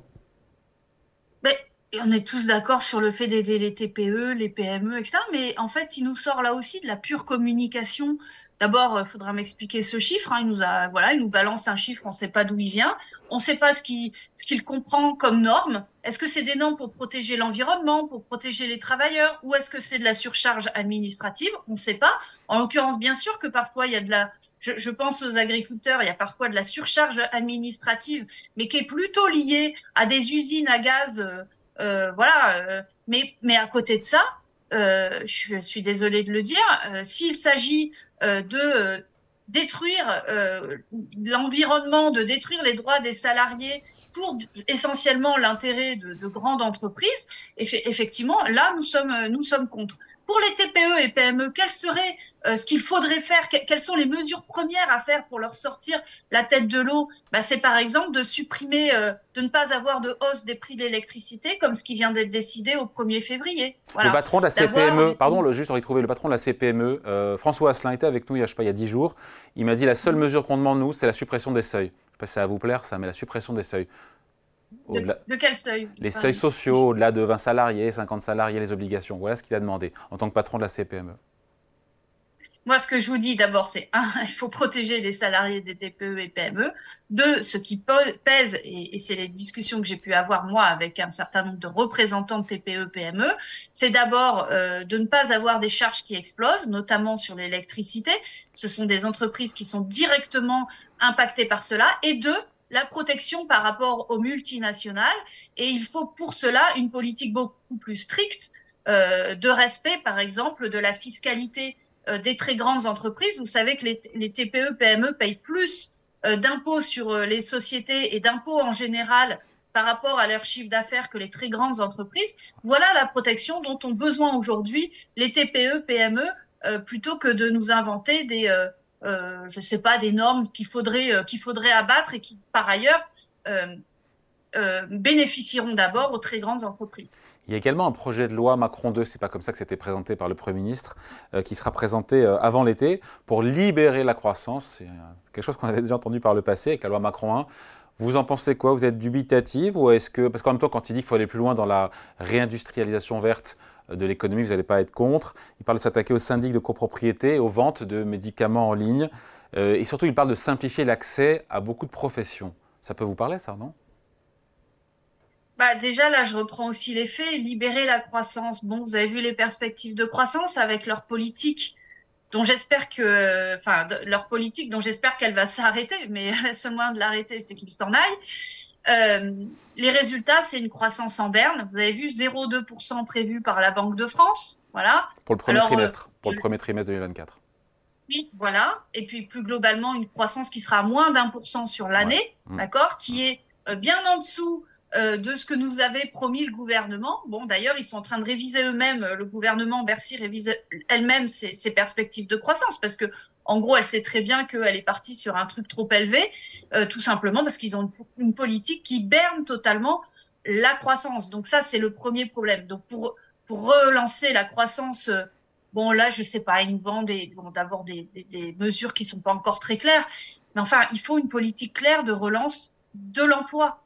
Et 1.92 2.00
on 2.00 2.12
est 2.12 2.24
tous 2.24 2.46
d'accord 2.46 2.84
sur 2.84 3.00
le 3.00 3.10
fait 3.10 3.26
d'aider 3.26 3.58
les 3.58 3.74
TPE, 3.74 4.34
les 4.34 4.48
PME, 4.48 5.00
etc. 5.00 5.18
Mais 5.32 5.58
en 5.58 5.68
fait, 5.68 5.96
il 5.96 6.04
nous 6.04 6.14
sort 6.14 6.40
là 6.40 6.54
aussi 6.54 6.80
de 6.80 6.86
la 6.86 6.94
pure 6.94 7.24
communication. 7.24 8.16
D'abord, 8.60 9.00
il 9.00 9.06
faudra 9.06 9.32
m'expliquer 9.32 9.82
ce 9.82 9.98
chiffre. 9.98 10.32
Hein. 10.32 10.40
Il 10.42 10.48
nous 10.48 10.62
a, 10.62 10.88
voilà, 10.88 11.12
il 11.14 11.20
nous 11.20 11.28
balance 11.28 11.66
un 11.66 11.76
chiffre, 11.76 12.02
on 12.04 12.10
ne 12.10 12.14
sait 12.14 12.28
pas 12.28 12.44
d'où 12.44 12.58
il 12.58 12.70
vient, 12.70 12.96
on 13.30 13.36
ne 13.36 13.40
sait 13.40 13.56
pas 13.56 13.72
ce 13.72 13.82
qu'il 13.82 14.64
comprend 14.64 15.14
comme 15.14 15.40
norme. 15.40 15.86
Est-ce 16.04 16.18
que 16.18 16.26
c'est 16.26 16.42
des 16.42 16.56
normes 16.56 16.76
pour 16.76 16.92
protéger 16.92 17.36
l'environnement, 17.36 18.06
pour 18.06 18.22
protéger 18.24 18.66
les 18.66 18.78
travailleurs, 18.78 19.38
ou 19.42 19.54
est-ce 19.54 19.70
que 19.70 19.80
c'est 19.80 19.98
de 19.98 20.04
la 20.04 20.14
surcharge 20.14 20.68
administrative? 20.74 21.50
On 21.68 21.72
ne 21.72 21.78
sait 21.78 21.94
pas. 21.94 22.12
En 22.48 22.58
l'occurrence, 22.58 22.98
bien 22.98 23.14
sûr 23.14 23.38
que 23.38 23.46
parfois 23.46 23.86
il 23.86 23.94
y 23.94 23.96
a 23.96 24.00
de 24.00 24.10
la, 24.10 24.30
je, 24.58 24.72
je, 24.76 24.90
pense 24.90 25.22
aux 25.22 25.38
agriculteurs, 25.38 26.02
il 26.02 26.06
y 26.06 26.10
a 26.10 26.14
parfois 26.14 26.48
de 26.48 26.54
la 26.54 26.62
surcharge 26.62 27.20
administrative, 27.32 28.26
mais 28.56 28.68
qui 28.68 28.76
est 28.76 28.86
plutôt 28.86 29.26
liée 29.28 29.74
à 29.94 30.04
des 30.06 30.32
usines 30.34 30.68
à 30.68 30.78
gaz. 30.78 31.18
Euh, 31.18 31.44
euh, 31.80 32.12
voilà. 32.12 32.58
Euh, 32.58 32.82
mais, 33.08 33.34
mais 33.42 33.56
à 33.56 33.66
côté 33.66 33.98
de 33.98 34.04
ça, 34.04 34.22
euh, 34.72 35.20
je 35.24 35.60
suis 35.60 35.82
désolée 35.82 36.22
de 36.22 36.30
le 36.30 36.42
dire, 36.42 36.58
s'il 37.04 37.34
s'agit 37.34 37.92
de 38.22 39.04
détruire 39.48 40.22
l'environnement, 41.18 42.10
de 42.10 42.22
détruire 42.22 42.62
les 42.62 42.74
droits 42.74 43.00
des 43.00 43.12
salariés 43.12 43.82
pour 44.12 44.38
essentiellement 44.68 45.36
l'intérêt 45.36 45.96
de, 45.96 46.14
de, 46.14 46.26
grandes 46.26 46.62
entreprises, 46.62 47.26
effectivement, 47.56 48.42
là, 48.44 48.74
nous 48.76 48.84
sommes, 48.84 49.26
nous 49.28 49.42
sommes 49.42 49.68
contre. 49.68 49.98
Pour 50.30 50.38
les 50.38 50.54
TPE 50.54 51.04
et 51.04 51.08
PME, 51.08 51.50
quel 51.50 51.68
serait 51.68 52.16
euh, 52.46 52.56
ce 52.56 52.64
qu'il 52.64 52.80
faudrait 52.80 53.18
faire, 53.18 53.48
quelles 53.48 53.80
sont 53.80 53.96
les 53.96 54.06
mesures 54.06 54.42
premières 54.42 54.88
à 54.88 55.00
faire 55.00 55.24
pour 55.26 55.40
leur 55.40 55.56
sortir 55.56 56.00
la 56.30 56.44
tête 56.44 56.68
de 56.68 56.80
l'eau? 56.80 57.08
Bah, 57.32 57.42
C'est 57.42 57.56
par 57.56 57.76
exemple 57.76 58.12
de 58.12 58.22
supprimer, 58.22 58.94
euh, 58.94 59.12
de 59.34 59.40
ne 59.40 59.48
pas 59.48 59.74
avoir 59.74 60.00
de 60.00 60.16
hausse 60.20 60.44
des 60.44 60.54
prix 60.54 60.76
de 60.76 60.84
l'électricité, 60.84 61.58
comme 61.60 61.74
ce 61.74 61.82
qui 61.82 61.96
vient 61.96 62.12
d'être 62.12 62.30
décidé 62.30 62.76
au 62.76 62.84
1er 62.84 63.22
février. 63.22 63.76
Le 63.96 64.12
patron 64.12 64.38
de 64.38 64.44
la 64.44 64.50
CPME, 64.50 65.16
pardon, 65.16 65.42
le, 65.42 65.50
juste 65.50 65.72
retrouver 65.72 66.00
le 66.00 66.06
patron 66.06 66.28
de 66.28 66.34
la 66.34 66.38
CPME, 66.38 67.02
euh, 67.06 67.36
François 67.36 67.70
Asselin 67.70 67.90
était 67.90 68.06
avec 68.06 68.30
nous 68.30 68.36
il 68.36 68.38
y 68.38 68.42
a, 68.44 68.46
je 68.46 68.50
sais 68.50 68.56
pas, 68.56 68.62
il 68.62 68.66
y 68.66 68.70
a 68.70 68.72
10 68.72 68.86
jours. 68.86 69.16
Il 69.56 69.64
m'a 69.64 69.74
dit 69.74 69.84
la 69.84 69.96
seule 69.96 70.14
mesure 70.14 70.46
qu'on 70.46 70.58
demande, 70.58 70.78
nous, 70.78 70.92
c'est 70.92 71.06
la 71.06 71.12
suppression 71.12 71.50
des 71.50 71.62
seuils. 71.62 71.88
Je 71.88 72.12
sais 72.12 72.18
pas 72.20 72.26
si 72.26 72.34
ça 72.34 72.42
va 72.42 72.46
vous 72.46 72.60
plaire, 72.60 72.84
ça, 72.84 72.98
mais 72.98 73.08
la 73.08 73.12
suppression 73.12 73.52
des 73.52 73.64
seuils. 73.64 73.88
De, 74.88 75.00
de, 75.00 75.36
quel 75.36 75.54
seuil 75.54 75.88
Les 75.98 76.10
seuils 76.10 76.34
sociaux, 76.34 76.88
au-delà 76.88 77.12
de 77.12 77.22
20 77.22 77.38
salariés, 77.38 77.90
50 77.90 78.20
salariés, 78.22 78.60
les 78.60 78.72
obligations. 78.72 79.18
Voilà 79.18 79.36
ce 79.36 79.42
qu'il 79.42 79.56
a 79.56 79.60
demandé 79.60 79.92
en 80.10 80.16
tant 80.16 80.28
que 80.28 80.34
patron 80.34 80.58
de 80.58 80.62
la 80.62 80.68
CPME. 80.68 81.14
Moi, 82.66 82.78
ce 82.78 82.86
que 82.86 83.00
je 83.00 83.10
vous 83.10 83.18
dis 83.18 83.36
d'abord, 83.36 83.68
c'est 83.68 83.88
un, 83.92 84.12
il 84.22 84.28
faut 84.28 84.48
protéger 84.48 85.00
les 85.00 85.12
salariés 85.12 85.60
des 85.60 85.74
TPE 85.74 86.18
et 86.18 86.28
PME. 86.28 86.72
Deux, 87.08 87.42
ce 87.42 87.56
qui 87.56 87.78
pèse, 87.78 88.58
et, 88.62 88.98
c'est 88.98 89.16
les 89.16 89.28
discussions 89.28 89.80
que 89.80 89.86
j'ai 89.86 89.96
pu 89.96 90.12
avoir 90.12 90.44
moi 90.44 90.64
avec 90.64 91.00
un 91.00 91.10
certain 91.10 91.42
nombre 91.42 91.58
de 91.58 91.66
représentants 91.66 92.40
de 92.40 92.46
TPE, 92.46 92.90
PME, 92.92 93.28
c'est 93.72 93.90
d'abord 93.90 94.48
euh, 94.50 94.84
de 94.84 94.98
ne 94.98 95.06
pas 95.06 95.32
avoir 95.32 95.58
des 95.58 95.70
charges 95.70 96.04
qui 96.04 96.14
explosent, 96.14 96.66
notamment 96.66 97.16
sur 97.16 97.34
l'électricité. 97.34 98.12
Ce 98.54 98.68
sont 98.68 98.84
des 98.84 99.04
entreprises 99.04 99.54
qui 99.54 99.64
sont 99.64 99.80
directement 99.80 100.68
impactées 101.00 101.46
par 101.46 101.64
cela. 101.64 101.88
Et 102.02 102.14
deux, 102.14 102.38
la 102.70 102.84
protection 102.84 103.46
par 103.46 103.62
rapport 103.62 104.10
aux 104.10 104.18
multinationales. 104.18 105.08
Et 105.56 105.68
il 105.68 105.84
faut 105.84 106.06
pour 106.06 106.34
cela 106.34 106.62
une 106.76 106.90
politique 106.90 107.32
beaucoup 107.32 107.76
plus 107.80 107.96
stricte 107.96 108.50
euh, 108.88 109.34
de 109.34 109.48
respect, 109.48 109.98
par 110.04 110.18
exemple, 110.18 110.68
de 110.68 110.78
la 110.78 110.94
fiscalité 110.94 111.76
euh, 112.08 112.18
des 112.18 112.34
très 112.34 112.56
grandes 112.56 112.86
entreprises. 112.86 113.38
Vous 113.38 113.46
savez 113.46 113.76
que 113.76 113.84
les, 113.84 114.32
TPE, 114.32 114.76
PME 114.78 115.12
payent 115.18 115.36
plus 115.36 115.90
euh, 116.24 116.36
d'impôts 116.36 116.80
sur 116.80 117.10
euh, 117.10 117.26
les 117.26 117.42
sociétés 117.42 118.16
et 118.16 118.20
d'impôts 118.20 118.58
en 118.58 118.72
général 118.72 119.38
par 119.74 119.84
rapport 119.84 120.18
à 120.18 120.26
leur 120.26 120.44
chiffre 120.46 120.70
d'affaires 120.70 121.10
que 121.10 121.18
les 121.18 121.28
très 121.28 121.50
grandes 121.50 121.78
entreprises. 121.78 122.34
Voilà 122.62 122.86
la 122.94 123.06
protection 123.06 123.60
dont 123.60 123.78
ont 123.84 123.92
besoin 123.92 124.34
aujourd'hui 124.34 124.92
les 125.16 125.30
TPE, 125.30 125.84
PME, 125.86 126.26
plutôt 126.84 127.16
que 127.16 127.28
de 127.28 127.48
nous 127.48 127.70
inventer 127.70 128.24
des, 128.24 128.48
euh, 129.04 129.48
je 129.48 129.60
sais 129.60 129.78
pas, 129.78 129.98
des 129.98 130.12
normes 130.12 130.48
qu'il 130.50 130.66
faudrait, 130.66 131.24
qu'il 131.26 131.40
faudrait 131.40 131.72
abattre 131.72 132.14
et 132.14 132.20
qui, 132.20 132.38
par 132.52 132.68
ailleurs, 132.68 133.08
euh, 134.56 134.82
bénéficieront 134.90 135.74
d'abord 135.74 136.12
aux 136.12 136.18
très 136.18 136.40
grandes 136.40 136.64
entreprises. 136.64 137.20
Il 137.46 137.52
y 137.52 137.54
a 137.54 137.56
également 137.56 137.86
un 137.86 137.92
projet 137.92 138.26
de 138.26 138.34
loi 138.34 138.56
Macron 138.56 138.90
2, 138.90 139.04
c'est 139.04 139.20
pas 139.20 139.28
comme 139.28 139.42
ça 139.42 139.52
que 139.52 139.58
c'était 139.58 139.76
présenté 139.76 140.16
par 140.16 140.28
le 140.28 140.34
Premier 140.34 140.60
ministre, 140.60 140.96
euh, 141.34 141.42
qui 141.42 141.54
sera 141.54 141.70
présenté 141.70 142.24
euh, 142.24 142.36
avant 142.40 142.64
l'été 142.64 143.00
pour 143.26 143.44
libérer 143.44 144.02
la 144.02 144.14
croissance. 144.14 144.78
C'est 144.78 144.88
quelque 145.32 145.44
chose 145.44 145.56
qu'on 145.56 145.68
avait 145.68 145.82
déjà 145.82 145.94
entendu 145.94 146.18
par 146.18 146.34
le 146.34 146.42
passé 146.42 146.70
avec 146.70 146.82
la 146.82 146.88
loi 146.88 146.98
Macron 146.98 147.36
1. 147.36 147.46
Vous 148.00 148.16
en 148.16 148.24
pensez 148.24 148.56
quoi? 148.56 148.72
Vous 148.72 148.84
êtes 148.84 148.98
dubitative 148.98 149.76
ou 149.76 149.92
est-ce 149.92 150.10
que 150.10 150.26
parce 150.26 150.42
qu'en 150.42 150.50
même 150.50 150.60
temps, 150.60 150.68
quand 150.68 150.90
il 150.90 150.94
dit 150.94 151.00
qu'il 151.00 151.06
faut 151.06 151.14
aller 151.14 151.28
plus 151.28 151.38
loin 151.38 151.54
dans 151.54 151.66
la 151.66 151.92
réindustrialisation 152.18 153.20
verte 153.20 153.56
de 153.90 154.06
l'économie, 154.06 154.42
vous 154.42 154.50
n'allez 154.50 154.62
pas 154.62 154.80
être 154.80 154.90
contre. 154.90 155.34
Il 155.60 155.64
parle 155.64 155.78
de 155.78 155.82
s'attaquer 155.82 156.14
aux 156.14 156.18
syndics 156.18 156.52
de 156.52 156.58
copropriété, 156.58 157.38
aux 157.38 157.48
ventes 157.48 157.82
de 157.82 158.04
médicaments 158.04 158.68
en 158.68 158.74
ligne, 158.74 159.08
et 159.56 159.84
surtout 159.84 160.06
il 160.06 160.14
parle 160.14 160.28
de 160.28 160.36
simplifier 160.36 160.84
l'accès 160.84 161.44
à 161.50 161.60
beaucoup 161.60 161.86
de 161.86 161.90
professions. 161.90 162.54
Ça 162.82 162.94
peut 162.94 163.04
vous 163.04 163.14
parler, 163.14 163.38
ça, 163.38 163.56
non? 163.58 163.74
Bah, 165.60 165.74
déjà, 165.74 166.08
là, 166.08 166.24
je 166.24 166.34
reprends 166.34 166.68
aussi 166.68 166.94
les 166.94 167.06
faits. 167.06 167.32
Libérer 167.32 167.84
la 167.84 168.00
croissance. 168.00 168.64
Bon, 168.64 168.82
vous 168.82 168.94
avez 168.94 169.08
vu 169.08 169.20
les 169.20 169.34
perspectives 169.34 169.94
de 169.94 170.06
croissance 170.06 170.56
avec 170.56 170.86
leur 170.86 171.02
politique, 171.02 171.76
dont 172.32 172.44
j'espère 172.44 172.88
que, 172.88 173.58
enfin, 173.58 173.86
leur 174.06 174.26
politique 174.28 174.70
dont 174.70 174.80
j'espère 174.80 175.18
qu'elle 175.18 175.34
va 175.34 175.44
s'arrêter, 175.44 175.96
mais 176.08 176.32
le 176.44 176.54
seul 176.54 176.74
moyen 176.74 176.92
de 176.92 176.98
l'arrêter, 176.98 177.42
c'est 177.42 177.54
qu'ils 177.54 177.70
s'en 177.70 177.92
aillent. 177.92 178.18
Euh, 178.88 179.32
les 179.76 179.90
résultats, 179.90 180.42
c'est 180.42 180.58
une 180.58 180.68
croissance 180.68 181.20
en 181.20 181.28
berne. 181.28 181.68
Vous 181.70 181.78
avez 181.78 181.92
vu 181.92 182.08
0,2% 182.08 183.06
prévu 183.06 183.40
par 183.40 183.60
la 183.60 183.70
Banque 183.70 183.96
de 183.96 184.06
France. 184.06 184.58
Voilà. 184.72 185.08
Pour 185.24 185.34
le 185.34 185.40
premier 185.40 185.60
trimestre. 185.60 186.08
Euh, 186.08 186.12
pour 186.22 186.32
le 186.32 186.38
premier 186.38 186.58
trimestre 186.58 186.90
2024. 186.90 187.40
Oui, 188.08 188.30
voilà. 188.36 188.80
Et 188.94 189.06
puis 189.06 189.22
plus 189.22 189.42
globalement, 189.42 189.94
une 189.94 190.08
croissance 190.08 190.50
qui 190.50 190.60
sera 190.60 190.82
moins 190.82 191.12
d'un 191.12 191.28
pour 191.28 191.46
cent 191.46 191.66
sur 191.66 191.88
l'année, 191.88 192.34
mmh. 192.46 192.56
d'accord, 192.56 192.98
qui 192.98 193.22
est 193.22 193.40
euh, 193.68 193.76
bien 193.76 193.96
en 194.06 194.18
dessous 194.18 194.64
euh, 194.96 195.16
de 195.16 195.36
ce 195.36 195.46
que 195.46 195.54
nous 195.54 195.80
avait 195.80 196.06
promis 196.06 196.44
le 196.44 196.50
gouvernement. 196.52 197.20
Bon, 197.28 197.46
d'ailleurs, 197.46 197.76
ils 197.78 197.84
sont 197.84 197.98
en 197.98 198.02
train 198.02 198.18
de 198.18 198.24
réviser 198.24 198.64
eux-mêmes, 198.64 199.04
le 199.04 199.24
gouvernement 199.24 199.84
Bercy 199.84 200.16
révise 200.16 200.52
elle-même 200.88 201.28
ses, 201.28 201.70
perspectives 201.70 202.26
de 202.26 202.34
croissance 202.34 202.76
parce 202.80 202.96
que, 202.96 203.04
en 203.44 203.60
gros, 203.60 203.76
elle 203.76 203.84
sait 203.84 204.02
très 204.02 204.20
bien 204.20 204.46
qu'elle 204.46 204.74
est 204.74 204.82
partie 204.82 205.14
sur 205.14 205.36
un 205.36 205.46
truc 205.46 205.68
trop 205.68 205.88
élevé, 205.92 206.32
euh, 206.74 206.86
tout 206.86 206.98
simplement 206.98 207.44
parce 207.44 207.56
qu'ils 207.56 207.76
ont 207.76 207.92
une, 208.18 208.34
politique 208.34 208.82
qui 208.82 209.00
berne 209.00 209.44
totalement 209.44 210.02
la 210.44 210.74
croissance. 210.74 211.30
Donc 211.30 211.46
ça, 211.46 211.62
c'est 211.62 211.78
le 211.78 211.92
premier 211.92 212.26
problème. 212.26 212.66
Donc 212.66 212.82
pour, 212.86 213.14
pour 213.46 213.72
relancer 213.72 214.32
la 214.32 214.42
croissance, 214.42 215.08
euh, 215.08 215.22
bon 215.72 215.92
là, 215.92 216.10
je 216.10 216.24
sais 216.24 216.40
pas, 216.40 216.62
ils 216.62 216.72
nous 216.72 216.78
vendent 216.78 217.12
d'abord 217.54 217.84
des, 217.84 218.08
des, 218.12 218.24
des 218.24 218.56
mesures 218.58 218.92
qui 218.92 219.04
sont 219.04 219.20
pas 219.20 219.32
encore 219.32 219.60
très 219.60 219.78
claires, 219.78 220.08
mais 220.56 220.60
enfin, 220.60 220.80
il 220.92 220.98
faut 220.98 221.16
une 221.16 221.28
politique 221.28 221.74
claire 221.74 222.02
de 222.02 222.10
relance 222.10 222.72
de 222.94 223.22
l'emploi 223.22 223.79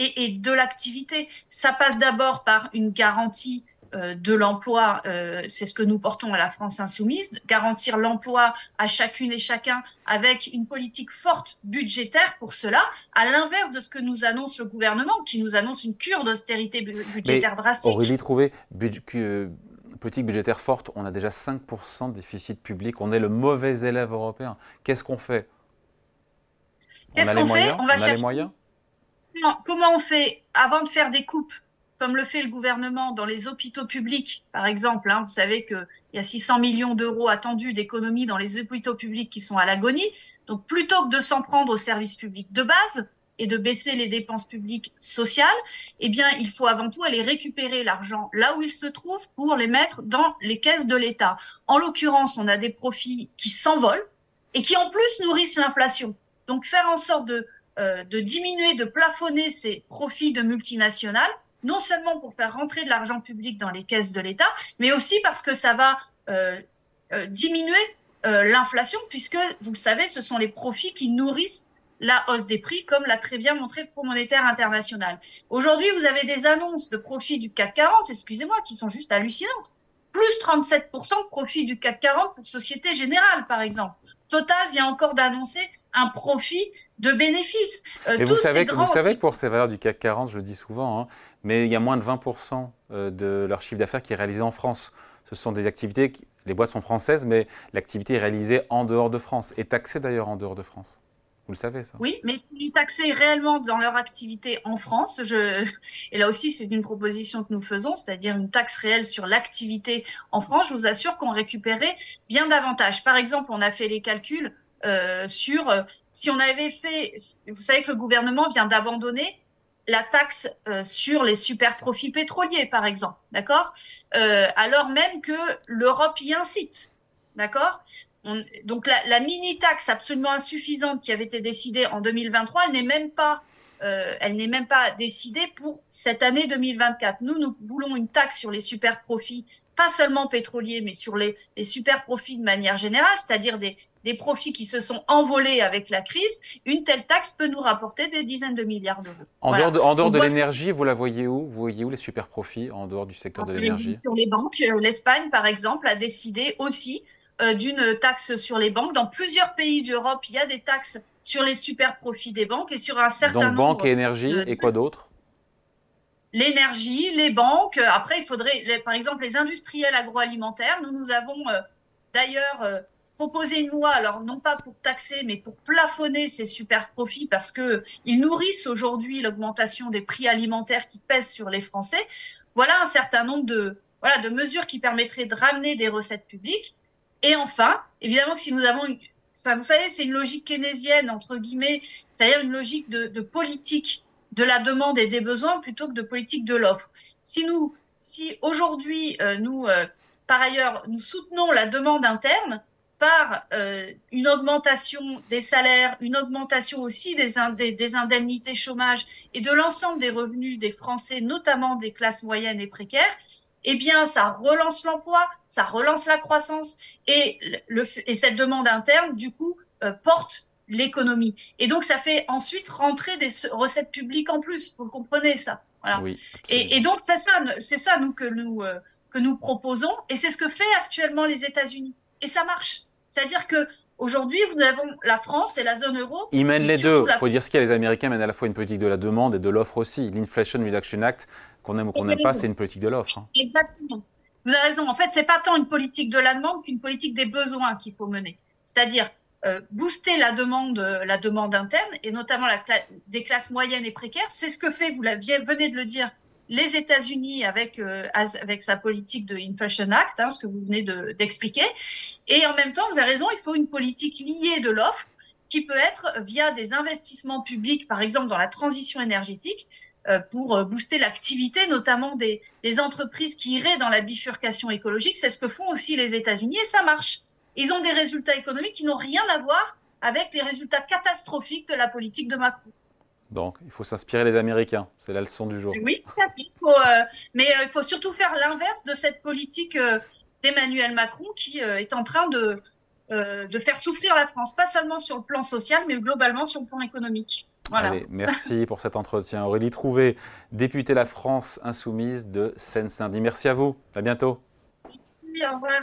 et, 0.00 0.28
de 0.28 0.52
l'activité. 0.52 1.28
Ça 1.50 1.72
passe 1.72 1.98
d'abord 1.98 2.44
par 2.44 2.70
une 2.72 2.90
garantie 2.90 3.64
euh, 3.94 4.14
de 4.14 4.32
l'emploi, 4.32 5.02
euh, 5.06 5.42
c'est 5.48 5.66
ce 5.66 5.74
que 5.74 5.82
nous 5.82 5.98
portons 5.98 6.32
à 6.32 6.38
la 6.38 6.48
France 6.48 6.78
insoumise, 6.78 7.32
garantir 7.46 7.96
l'emploi 7.96 8.54
à 8.78 8.86
chacune 8.86 9.32
et 9.32 9.40
chacun 9.40 9.82
avec 10.06 10.48
une 10.52 10.66
politique 10.66 11.10
forte 11.10 11.58
budgétaire 11.64 12.36
pour 12.38 12.54
cela, 12.54 12.82
à 13.14 13.24
l'inverse 13.24 13.72
de 13.72 13.80
ce 13.80 13.88
que 13.88 13.98
nous 13.98 14.24
annonce 14.24 14.58
le 14.58 14.66
gouvernement, 14.66 15.24
qui 15.26 15.42
nous 15.42 15.56
annonce 15.56 15.82
une 15.82 15.96
cure 15.96 16.22
d'austérité 16.22 16.82
budgétaire 16.82 17.56
Mais 17.56 17.62
drastique. 17.62 17.90
Aurélie 17.90 18.16
Trouvé, 18.16 18.52
politique 19.98 20.24
budgétaire 20.24 20.60
forte, 20.60 20.90
on 20.94 21.04
a 21.04 21.10
déjà 21.10 21.28
5% 21.28 22.10
de 22.10 22.14
déficit 22.14 22.62
public, 22.62 23.00
on 23.00 23.10
est 23.10 23.18
le 23.18 23.28
mauvais 23.28 23.80
élève 23.80 24.12
européen. 24.12 24.56
Qu'est-ce 24.84 25.02
qu'on 25.02 25.18
fait? 25.18 25.48
Qu'est-ce 27.16 27.34
qu'on 27.34 27.46
fait? 27.48 27.72
On 27.72 27.86
va 27.86 27.96
on 27.98 28.02
a 28.02 28.12
les 28.12 28.16
moyens? 28.18 28.50
Comment 29.64 29.94
on 29.94 29.98
fait 29.98 30.42
avant 30.54 30.82
de 30.82 30.88
faire 30.88 31.10
des 31.10 31.24
coupes 31.24 31.54
comme 32.00 32.16
le 32.16 32.24
fait 32.24 32.42
le 32.42 32.48
gouvernement 32.48 33.12
dans 33.12 33.26
les 33.26 33.46
hôpitaux 33.46 33.84
publics, 33.84 34.42
par 34.52 34.64
exemple. 34.64 35.10
Hein, 35.10 35.24
vous 35.28 35.34
savez 35.34 35.66
qu'il 35.66 35.86
y 36.14 36.18
a 36.18 36.22
600 36.22 36.58
millions 36.58 36.94
d'euros 36.94 37.28
attendus 37.28 37.74
d'économies 37.74 38.24
dans 38.24 38.38
les 38.38 38.58
hôpitaux 38.58 38.94
publics 38.94 39.28
qui 39.28 39.40
sont 39.40 39.58
à 39.58 39.66
l'agonie. 39.66 40.06
Donc, 40.46 40.66
plutôt 40.66 41.04
que 41.04 41.14
de 41.14 41.20
s'en 41.20 41.42
prendre 41.42 41.74
aux 41.74 41.76
services 41.76 42.16
publics 42.16 42.50
de 42.52 42.62
base 42.62 43.06
et 43.38 43.46
de 43.46 43.58
baisser 43.58 43.92
les 43.92 44.08
dépenses 44.08 44.48
publiques 44.48 44.94
sociales, 44.98 45.46
eh 46.00 46.08
bien, 46.08 46.26
il 46.38 46.50
faut 46.50 46.66
avant 46.66 46.88
tout 46.88 47.04
aller 47.04 47.20
récupérer 47.20 47.84
l'argent 47.84 48.30
là 48.32 48.56
où 48.56 48.62
il 48.62 48.72
se 48.72 48.86
trouve 48.86 49.20
pour 49.36 49.54
les 49.56 49.66
mettre 49.66 50.00
dans 50.00 50.36
les 50.40 50.58
caisses 50.58 50.86
de 50.86 50.96
l'État. 50.96 51.36
En 51.66 51.76
l'occurrence, 51.76 52.38
on 52.38 52.48
a 52.48 52.56
des 52.56 52.70
profits 52.70 53.28
qui 53.36 53.50
s'envolent 53.50 54.06
et 54.54 54.62
qui 54.62 54.74
en 54.74 54.88
plus 54.88 55.20
nourrissent 55.20 55.56
l'inflation. 55.56 56.14
Donc, 56.46 56.64
faire 56.64 56.88
en 56.88 56.96
sorte 56.96 57.26
de, 57.26 57.46
euh, 57.78 58.04
de 58.04 58.20
diminuer, 58.20 58.74
de 58.74 58.84
plafonner 58.84 59.50
ces 59.50 59.84
profits 59.88 60.32
de 60.32 60.42
multinationales, 60.42 61.30
non 61.62 61.78
seulement 61.78 62.18
pour 62.18 62.34
faire 62.34 62.52
rentrer 62.54 62.84
de 62.84 62.88
l'argent 62.88 63.20
public 63.20 63.58
dans 63.58 63.70
les 63.70 63.84
caisses 63.84 64.12
de 64.12 64.20
l'État, 64.20 64.48
mais 64.78 64.92
aussi 64.92 65.20
parce 65.22 65.40
que 65.40 65.54
ça 65.54 65.74
va 65.74 65.98
euh, 66.28 66.60
euh, 67.12 67.26
diminuer 67.26 67.96
l'inflation, 68.22 69.00
puisque, 69.08 69.38
vous 69.62 69.70
le 69.70 69.78
savez, 69.78 70.06
ce 70.06 70.20
sont 70.20 70.36
les 70.36 70.48
profits 70.48 70.92
qui 70.92 71.08
nourrissent 71.08 71.72
la 72.00 72.22
hausse 72.28 72.46
des 72.46 72.58
prix, 72.58 72.84
comme 72.84 73.04
l'a 73.06 73.16
très 73.16 73.38
bien 73.38 73.54
montré 73.54 73.82
le 73.82 73.88
Fonds 73.94 74.04
monétaire 74.04 74.44
international. 74.44 75.18
Aujourd'hui, 75.48 75.90
vous 75.96 76.04
avez 76.04 76.26
des 76.26 76.44
annonces 76.44 76.90
de 76.90 76.98
profits 76.98 77.38
du 77.38 77.50
CAC 77.50 77.74
40, 77.76 78.10
excusez-moi, 78.10 78.56
qui 78.68 78.76
sont 78.76 78.90
juste 78.90 79.10
hallucinantes. 79.10 79.72
Plus 80.12 80.38
37% 80.42 80.90
de 80.90 81.28
profits 81.28 81.64
du 81.64 81.78
CAC 81.78 82.00
40 82.00 82.34
pour 82.34 82.46
Société 82.46 82.94
Générale, 82.94 83.46
par 83.46 83.62
exemple. 83.62 83.94
Total 84.28 84.70
vient 84.70 84.86
encore 84.86 85.14
d'annoncer 85.14 85.66
un 85.92 86.08
profit 86.08 86.64
de 87.00 87.12
bénéfices. 87.12 87.82
Et 88.06 88.24
vous 88.24 88.36
savez, 88.36 88.64
vous 88.64 88.86
savez 88.86 89.14
que 89.14 89.20
pour 89.20 89.34
ces 89.34 89.48
valeurs 89.48 89.68
du 89.68 89.78
CAC 89.78 89.98
40, 89.98 90.30
je 90.30 90.36
le 90.36 90.42
dis 90.42 90.54
souvent, 90.54 91.00
hein, 91.00 91.08
mais 91.42 91.64
il 91.64 91.72
y 91.72 91.76
a 91.76 91.80
moins 91.80 91.96
de 91.96 92.02
20% 92.02 92.70
euh, 92.92 93.10
de 93.10 93.46
leur 93.48 93.62
chiffre 93.62 93.78
d'affaires 93.78 94.02
qui 94.02 94.12
est 94.12 94.16
réalisé 94.16 94.42
en 94.42 94.50
France. 94.50 94.92
Ce 95.28 95.34
sont 95.34 95.52
des 95.52 95.66
activités, 95.66 96.12
les 96.46 96.54
boîtes 96.54 96.70
sont 96.70 96.80
françaises, 96.80 97.24
mais 97.24 97.46
l'activité 97.72 98.14
est 98.14 98.18
réalisée 98.18 98.62
en 98.68 98.84
dehors 98.84 99.10
de 99.10 99.18
France, 99.18 99.54
et 99.56 99.64
taxée 99.64 100.00
d'ailleurs 100.00 100.28
en 100.28 100.36
dehors 100.36 100.54
de 100.54 100.62
France. 100.62 101.00
Vous 101.46 101.54
le 101.54 101.58
savez, 101.58 101.82
ça 101.82 101.94
Oui, 101.98 102.20
mais 102.22 102.40
ils 102.52 102.70
taxés 102.70 103.12
réellement 103.12 103.58
dans 103.58 103.78
leur 103.78 103.96
activité 103.96 104.58
en 104.64 104.76
France. 104.76 105.20
Je... 105.24 105.64
Et 106.12 106.18
là 106.18 106.28
aussi, 106.28 106.52
c'est 106.52 106.64
une 106.64 106.82
proposition 106.82 107.42
que 107.42 107.52
nous 107.52 107.62
faisons, 107.62 107.96
c'est-à-dire 107.96 108.36
une 108.36 108.50
taxe 108.50 108.76
réelle 108.76 109.04
sur 109.04 109.26
l'activité 109.26 110.04
en 110.30 110.42
France. 110.42 110.68
Je 110.68 110.74
vous 110.74 110.86
assure 110.86 111.16
qu'on 111.16 111.32
récupérait 111.32 111.96
bien 112.28 112.46
davantage. 112.46 113.02
Par 113.02 113.16
exemple, 113.16 113.50
on 113.50 113.60
a 113.60 113.70
fait 113.70 113.88
les 113.88 114.00
calculs 114.00 114.54
euh, 114.84 115.28
sur 115.28 115.68
euh, 115.68 115.82
si 116.08 116.30
on 116.30 116.38
avait 116.38 116.70
fait, 116.70 117.14
vous 117.48 117.60
savez 117.60 117.82
que 117.82 117.90
le 117.90 117.96
gouvernement 117.96 118.48
vient 118.48 118.66
d'abandonner 118.66 119.38
la 119.88 120.02
taxe 120.02 120.48
euh, 120.68 120.84
sur 120.84 121.22
les 121.22 121.36
super 121.36 121.76
profits 121.76 122.10
pétroliers, 122.10 122.66
par 122.66 122.86
exemple, 122.86 123.18
d'accord? 123.32 123.74
Alors 124.12 124.88
même 124.88 125.20
que 125.20 125.32
l'Europe 125.66 126.20
y 126.20 126.34
incite, 126.34 126.90
d'accord? 127.36 127.82
Donc 128.64 128.86
la, 128.86 129.20
mini-taxe 129.20 129.88
absolument 129.88 130.32
insuffisante 130.32 131.02
qui 131.02 131.12
avait 131.12 131.24
été 131.24 131.40
décidée 131.40 131.86
en 131.86 132.00
2023, 132.00 132.62
elle 132.66 132.72
n'est 132.72 132.82
même 132.82 133.10
pas 133.10 133.42
elle 133.82 134.36
n'est 134.36 134.46
même 134.46 134.66
pas 134.66 134.90
décidée 134.90 135.46
pour 135.56 135.80
cette 135.90 136.22
année 136.22 136.46
2024. 136.46 137.22
Nous, 137.22 137.38
nous 137.38 137.56
voulons 137.62 137.96
une 137.96 138.08
taxe 138.08 138.36
sur 138.38 138.50
les 138.50 138.60
super 138.60 139.00
profits, 139.04 139.46
pas 139.82 139.90
seulement 140.00 140.26
pétroliers, 140.36 140.82
mais 140.86 140.94
sur 141.04 141.14
les, 141.16 141.30
les 141.56 141.64
super 141.76 142.04
profits 142.04 142.38
de 142.42 142.46
manière 142.54 142.76
générale, 142.76 143.16
c'est-à-dire 143.22 143.56
des, 143.58 143.78
des 144.04 144.12
profits 144.12 144.52
qui 144.52 144.66
se 144.66 144.80
sont 144.88 145.02
envolés 145.08 145.60
avec 145.62 145.88
la 145.88 146.02
crise, 146.02 146.34
une 146.66 146.84
telle 146.84 147.04
taxe 147.06 147.30
peut 147.38 147.48
nous 147.54 147.60
rapporter 147.70 148.08
des 148.08 148.22
dizaines 148.32 148.54
de 148.54 148.64
milliards 148.72 149.00
d'euros. 149.00 149.26
En 149.40 149.56
dehors 149.56 149.72
de, 149.72 149.80
en 149.80 149.94
dehors 149.94 150.10
de 150.10 150.20
l'énergie, 150.26 150.70
vous 150.70 150.84
la 150.84 150.92
voyez 150.92 151.26
où? 151.26 151.46
Vous 151.46 151.60
voyez 151.66 151.82
où 151.86 151.90
les 151.90 151.96
super 152.08 152.26
profits 152.26 152.70
en 152.70 152.86
dehors 152.86 153.06
du 153.06 153.14
secteur 153.14 153.46
de 153.46 153.54
l'énergie? 153.54 153.96
Sur 153.96 154.14
les 154.14 154.26
banques, 154.26 154.60
euh, 154.60 154.80
l'Espagne 154.80 155.30
par 155.30 155.46
exemple 155.46 155.88
a 155.88 155.96
décidé 155.96 156.56
aussi 156.58 157.02
euh, 157.40 157.54
d'une 157.54 157.98
taxe 158.00 158.36
sur 158.36 158.58
les 158.58 158.70
banques. 158.70 158.94
Dans 158.94 159.06
plusieurs 159.06 159.54
pays 159.54 159.82
d'Europe, 159.82 160.22
il 160.28 160.34
y 160.34 160.38
a 160.38 160.46
des 160.54 160.60
taxes 160.60 160.98
sur 161.22 161.42
les 161.42 161.54
super 161.54 161.98
profits 161.98 162.32
des 162.32 162.46
banques 162.46 162.72
et 162.72 162.78
sur 162.78 162.98
un 162.98 163.10
certain 163.10 163.48
Donc, 163.48 163.54
banque 163.54 163.84
et 163.86 163.90
énergie 163.90 164.36
et 164.46 164.56
quoi 164.56 164.72
d'autre? 164.72 165.09
L'énergie, 166.32 167.12
les 167.14 167.30
banques. 167.30 167.78
Après, 167.78 168.20
il 168.20 168.26
faudrait, 168.26 168.64
par 168.84 168.94
exemple, 168.94 169.24
les 169.24 169.36
industriels 169.36 169.94
agroalimentaires. 169.94 170.80
Nous, 170.82 170.92
nous 170.92 171.10
avons 171.10 171.48
euh, 171.48 171.60
d'ailleurs 172.14 172.84
proposer 173.20 173.60
une 173.60 173.68
loi, 173.68 173.90
alors 173.90 174.20
non 174.20 174.40
pas 174.40 174.56
pour 174.56 174.74
taxer, 174.82 175.22
mais 175.24 175.36
pour 175.36 175.54
plafonner 175.56 176.28
ces 176.28 176.46
super 176.46 176.88
profits 176.92 177.26
parce 177.26 177.52
que 177.52 177.84
ils 178.06 178.18
nourrissent 178.18 178.66
aujourd'hui 178.66 179.20
l'augmentation 179.20 179.90
des 179.90 180.00
prix 180.00 180.26
alimentaires 180.26 180.88
qui 180.88 180.96
pèsent 180.96 181.30
sur 181.30 181.50
les 181.50 181.60
Français. 181.60 182.06
Voilà 182.54 182.80
un 182.80 182.86
certain 182.86 183.24
nombre 183.24 183.44
de, 183.44 183.76
voilà, 184.00 184.18
de 184.18 184.30
mesures 184.30 184.66
qui 184.66 184.78
permettraient 184.78 185.26
de 185.26 185.34
ramener 185.34 185.76
des 185.76 185.88
recettes 185.88 186.26
publiques. 186.26 186.74
Et 187.22 187.36
enfin, 187.36 187.82
évidemment 188.00 188.36
que 188.36 188.40
si 188.40 188.54
nous 188.54 188.64
avons, 188.64 188.86
vous 188.88 189.64
savez, 189.64 189.90
c'est 189.90 190.04
une 190.04 190.12
logique 190.12 190.46
keynésienne, 190.46 191.10
entre 191.10 191.36
guillemets, 191.36 191.82
c'est-à-dire 192.12 192.40
une 192.40 192.52
logique 192.52 192.88
de, 192.88 193.20
politique 193.20 194.02
de 194.32 194.44
la 194.44 194.58
demande 194.58 194.98
et 194.98 195.06
des 195.06 195.20
besoins 195.20 195.60
plutôt 195.60 195.88
que 195.88 195.92
de 195.92 196.02
politique 196.02 196.44
de 196.44 196.54
l'offre. 196.54 196.88
Si 197.22 197.44
nous, 197.44 197.74
si 198.00 198.38
aujourd'hui, 198.42 199.16
euh, 199.20 199.36
nous, 199.38 199.66
euh, 199.66 199.86
par 200.26 200.40
ailleurs, 200.40 200.82
nous 200.88 201.00
soutenons 201.00 201.50
la 201.52 201.66
demande 201.66 202.04
interne, 202.04 202.62
par 202.98 203.46
euh, 203.54 203.90
une 204.12 204.28
augmentation 204.28 205.22
des 205.30 205.40
salaires, 205.40 205.96
une 206.00 206.18
augmentation 206.18 206.82
aussi 206.82 207.14
des, 207.14 207.38
indemnités 207.38 208.54
chômage 208.54 209.06
et 209.32 209.40
de 209.40 209.50
l'ensemble 209.50 210.00
des 210.00 210.10
revenus 210.10 210.58
des 210.58 210.70
Français, 210.70 211.22
notamment 211.22 211.76
des 211.76 211.92
classes 211.92 212.22
moyennes 212.22 212.60
et 212.60 212.66
précaires, 212.66 213.16
eh 213.64 213.76
bien, 213.76 214.04
ça 214.04 214.32
relance 214.32 214.84
l'emploi, 214.84 215.26
ça 215.48 215.64
relance 215.64 216.04
la 216.04 216.18
croissance 216.18 216.76
et, 217.06 217.38
cette 218.14 218.36
demande 218.36 218.68
interne, 218.68 219.16
du 219.16 219.30
coup, 219.30 219.56
porte 220.04 220.46
l'économie. 220.70 221.34
Et 221.58 221.66
donc, 221.66 221.84
ça 221.84 221.98
fait 221.98 222.24
ensuite 222.28 222.68
rentrer 222.68 223.16
des 223.18 223.28
recettes 223.52 223.90
publiques 223.90 224.30
en 224.30 224.40
plus. 224.40 224.74
Vous 224.78 224.86
comprenez 224.86 225.36
ça 225.36 225.62
voilà. 225.82 226.00
Oui, 226.02 226.18
et, 226.50 226.76
et, 226.76 226.80
donc, 226.80 227.00
c'est 227.00 227.16
ça, 227.16 227.32
c'est 227.58 227.78
ça 227.78 227.98
nous 227.98 228.12
que 228.12 228.26
nous 228.26 228.62
euh, 228.62 228.78
que 229.10 229.18
nous 229.18 229.36
proposons, 229.36 229.94
et 230.10 230.16
c'est 230.16 230.30
ce 230.30 230.36
que 230.36 230.48
fait 230.48 230.62
actuellement 230.84 231.24
les 231.24 231.44
États-Unis. 231.44 231.94
Et 232.20 232.26
ça 232.26 232.44
marche. 232.44 232.82
C'est-à-dire 233.08 233.46
que 233.46 233.66
Aujourd'hui, 234.00 234.38
nous 234.56 234.62
avons 234.62 234.96
la 235.04 235.18
France 235.18 235.58
et 235.58 235.62
la 235.62 235.76
zone 235.76 235.98
euro. 235.98 236.16
Ils 236.32 236.46
mènent 236.46 236.66
les 236.66 236.78
deux. 236.78 237.04
Il 237.06 237.18
faut 237.18 237.28
dire 237.28 237.42
ce 237.42 237.50
qu'il 237.50 237.60
y 237.60 237.62
a. 237.62 237.66
Les 237.66 237.70
Américains 237.70 238.08
mènent 238.08 238.22
à 238.22 238.26
la 238.26 238.32
fois 238.32 238.48
une 238.48 238.54
politique 238.54 238.78
de 238.78 238.86
la 238.86 238.96
demande 238.96 239.34
et 239.34 239.38
de 239.38 239.48
l'offre 239.50 239.76
aussi. 239.76 240.10
L'Inflation 240.10 240.58
Reduction 240.58 241.02
Act, 241.02 241.28
qu'on 241.62 241.78
aime 241.78 241.88
ou 241.88 241.92
qu'on 241.92 242.06
n'aime 242.06 242.22
pas, 242.22 242.32
c'est 242.32 242.46
une 242.46 242.54
politique 242.54 242.80
de 242.80 242.88
l'offre. 242.88 243.18
Hein. 243.18 243.26
Exactement. 243.34 244.02
Vous 244.46 244.52
avez 244.52 244.68
raison. 244.68 244.88
En 244.88 244.94
fait, 244.94 245.10
c'est 245.10 245.24
pas 245.24 245.38
tant 245.44 245.54
une 245.54 245.66
politique 245.66 246.08
de 246.08 246.18
la 246.18 246.34
demande 246.34 246.64
qu'une 246.64 246.80
politique 246.80 247.12
des 247.14 247.26
besoins 247.26 247.76
qu'il 247.76 247.92
faut 247.92 248.06
mener. 248.06 248.38
C'est-à-dire 248.64 249.10
booster 249.70 250.16
la 250.18 250.32
demande, 250.32 250.78
la 250.78 251.16
demande 251.16 251.54
interne 251.54 251.90
et 252.02 252.12
notamment 252.12 252.46
la 252.46 252.62
des 253.06 253.24
classes 253.24 253.50
moyennes 253.50 253.86
et 253.86 253.90
précaires. 253.90 254.26
C'est 254.28 254.50
ce 254.50 254.58
que 254.58 254.70
fait, 254.70 254.90
vous 254.90 255.02
venez 255.02 255.70
de 255.70 255.76
le 255.76 255.84
dire, 255.86 256.10
les 256.50 256.76
États-Unis 256.76 257.44
avec 257.44 257.78
euh, 257.78 258.08
avec 258.12 258.60
sa 258.60 258.76
politique 258.76 259.24
de 259.24 259.36
Inflation 259.36 259.90
Act, 259.92 260.18
hein, 260.18 260.30
ce 260.30 260.40
que 260.40 260.48
vous 260.48 260.60
venez 260.66 260.82
d'expliquer, 261.14 261.64
et 262.28 262.44
en 262.44 262.54
même 262.54 262.74
temps, 262.74 262.82
vous 262.92 262.98
avez 262.98 263.12
raison, 263.12 263.28
il 263.32 263.38
faut 263.38 263.54
une 263.54 263.68
politique 263.68 264.18
liée 264.18 264.60
de 264.60 264.68
l'offre 264.68 265.06
qui 265.48 265.62
peut 265.62 265.76
être 265.76 266.12
via 266.22 266.50
des 266.50 266.74
investissements 266.74 267.40
publics, 267.40 267.88
par 267.88 268.02
exemple 268.02 268.26
dans 268.26 268.38
la 268.38 268.48
transition 268.48 269.00
énergétique, 269.00 269.66
euh, 270.08 270.18
pour 270.18 270.56
euh, 270.56 270.64
booster 270.64 270.98
l'activité, 270.98 271.66
notamment 271.68 272.16
des, 272.16 272.42
des 272.64 272.80
entreprises 272.80 273.36
qui 273.36 273.58
iraient 273.58 273.78
dans 273.78 273.88
la 273.88 274.00
bifurcation 274.00 274.70
écologique. 274.70 275.16
C'est 275.16 275.30
ce 275.30 275.38
que 275.38 275.48
font 275.48 275.68
aussi 275.68 275.96
les 275.96 276.14
États-Unis 276.14 276.58
et 276.60 276.64
ça 276.64 276.82
marche. 276.82 277.20
Ils 277.62 277.72
ont 277.74 277.80
des 277.80 277.92
résultats 277.92 278.34
économiques 278.36 278.72
qui 278.72 278.84
n'ont 278.84 278.96
rien 278.96 279.22
à 279.28 279.38
voir 279.38 279.76
avec 280.00 280.30
les 280.32 280.40
résultats 280.40 280.80
catastrophiques 280.80 281.68
de 281.68 281.74
la 281.74 281.88
politique 281.88 282.26
de 282.26 282.36
Macron. 282.36 282.70
Donc, 283.30 283.58
il 283.62 283.70
faut 283.70 283.84
s'inspirer 283.84 284.24
des 284.24 284.34
Américains. 284.36 284.88
C'est 284.98 285.12
la 285.12 285.20
leçon 285.20 285.46
du 285.46 285.60
jour. 285.60 285.74
Oui, 285.82 286.02
il 286.38 286.50
faut, 286.58 286.70
euh, 286.70 287.02
mais 287.34 287.48
euh, 287.48 287.64
il 287.64 287.68
faut 287.68 287.82
surtout 287.82 288.14
faire 288.14 288.34
l'inverse 288.34 288.82
de 288.84 288.94
cette 288.94 289.20
politique 289.20 289.76
euh, 289.76 289.98
d'Emmanuel 290.42 290.94
Macron 290.94 291.26
qui 291.36 291.58
est 291.58 291.92
en 291.92 292.02
train 292.02 292.28
de, 292.28 292.62
de 293.10 293.58
faire 293.58 293.78
souffrir 293.78 294.14
la 294.14 294.26
France, 294.26 294.56
pas 294.56 294.64
seulement 294.64 294.98
sur 294.98 295.16
le 295.18 295.22
plan 295.22 295.42
social, 295.42 295.82
mais 295.86 295.98
globalement 295.98 296.46
sur 296.46 296.62
le 296.62 296.66
plan 296.66 296.80
économique. 296.80 297.46
Allez, 297.70 298.06
merci 298.08 298.64
pour 298.64 298.80
cet 298.80 298.96
entretien. 298.96 299.44
Aurélie 299.44 299.68
Trouvé, 299.68 300.16
députée 300.50 300.94
La 300.94 301.04
France 301.04 301.60
Insoumise 301.62 302.26
de 302.28 302.54
Seine-Saint-Denis. 302.56 303.20
Merci 303.20 303.48
à 303.48 303.54
vous. 303.54 303.76
À 303.94 304.00
bientôt. 304.00 304.40
Merci, 304.86 305.46
au 305.46 305.54
revoir. 305.56 305.82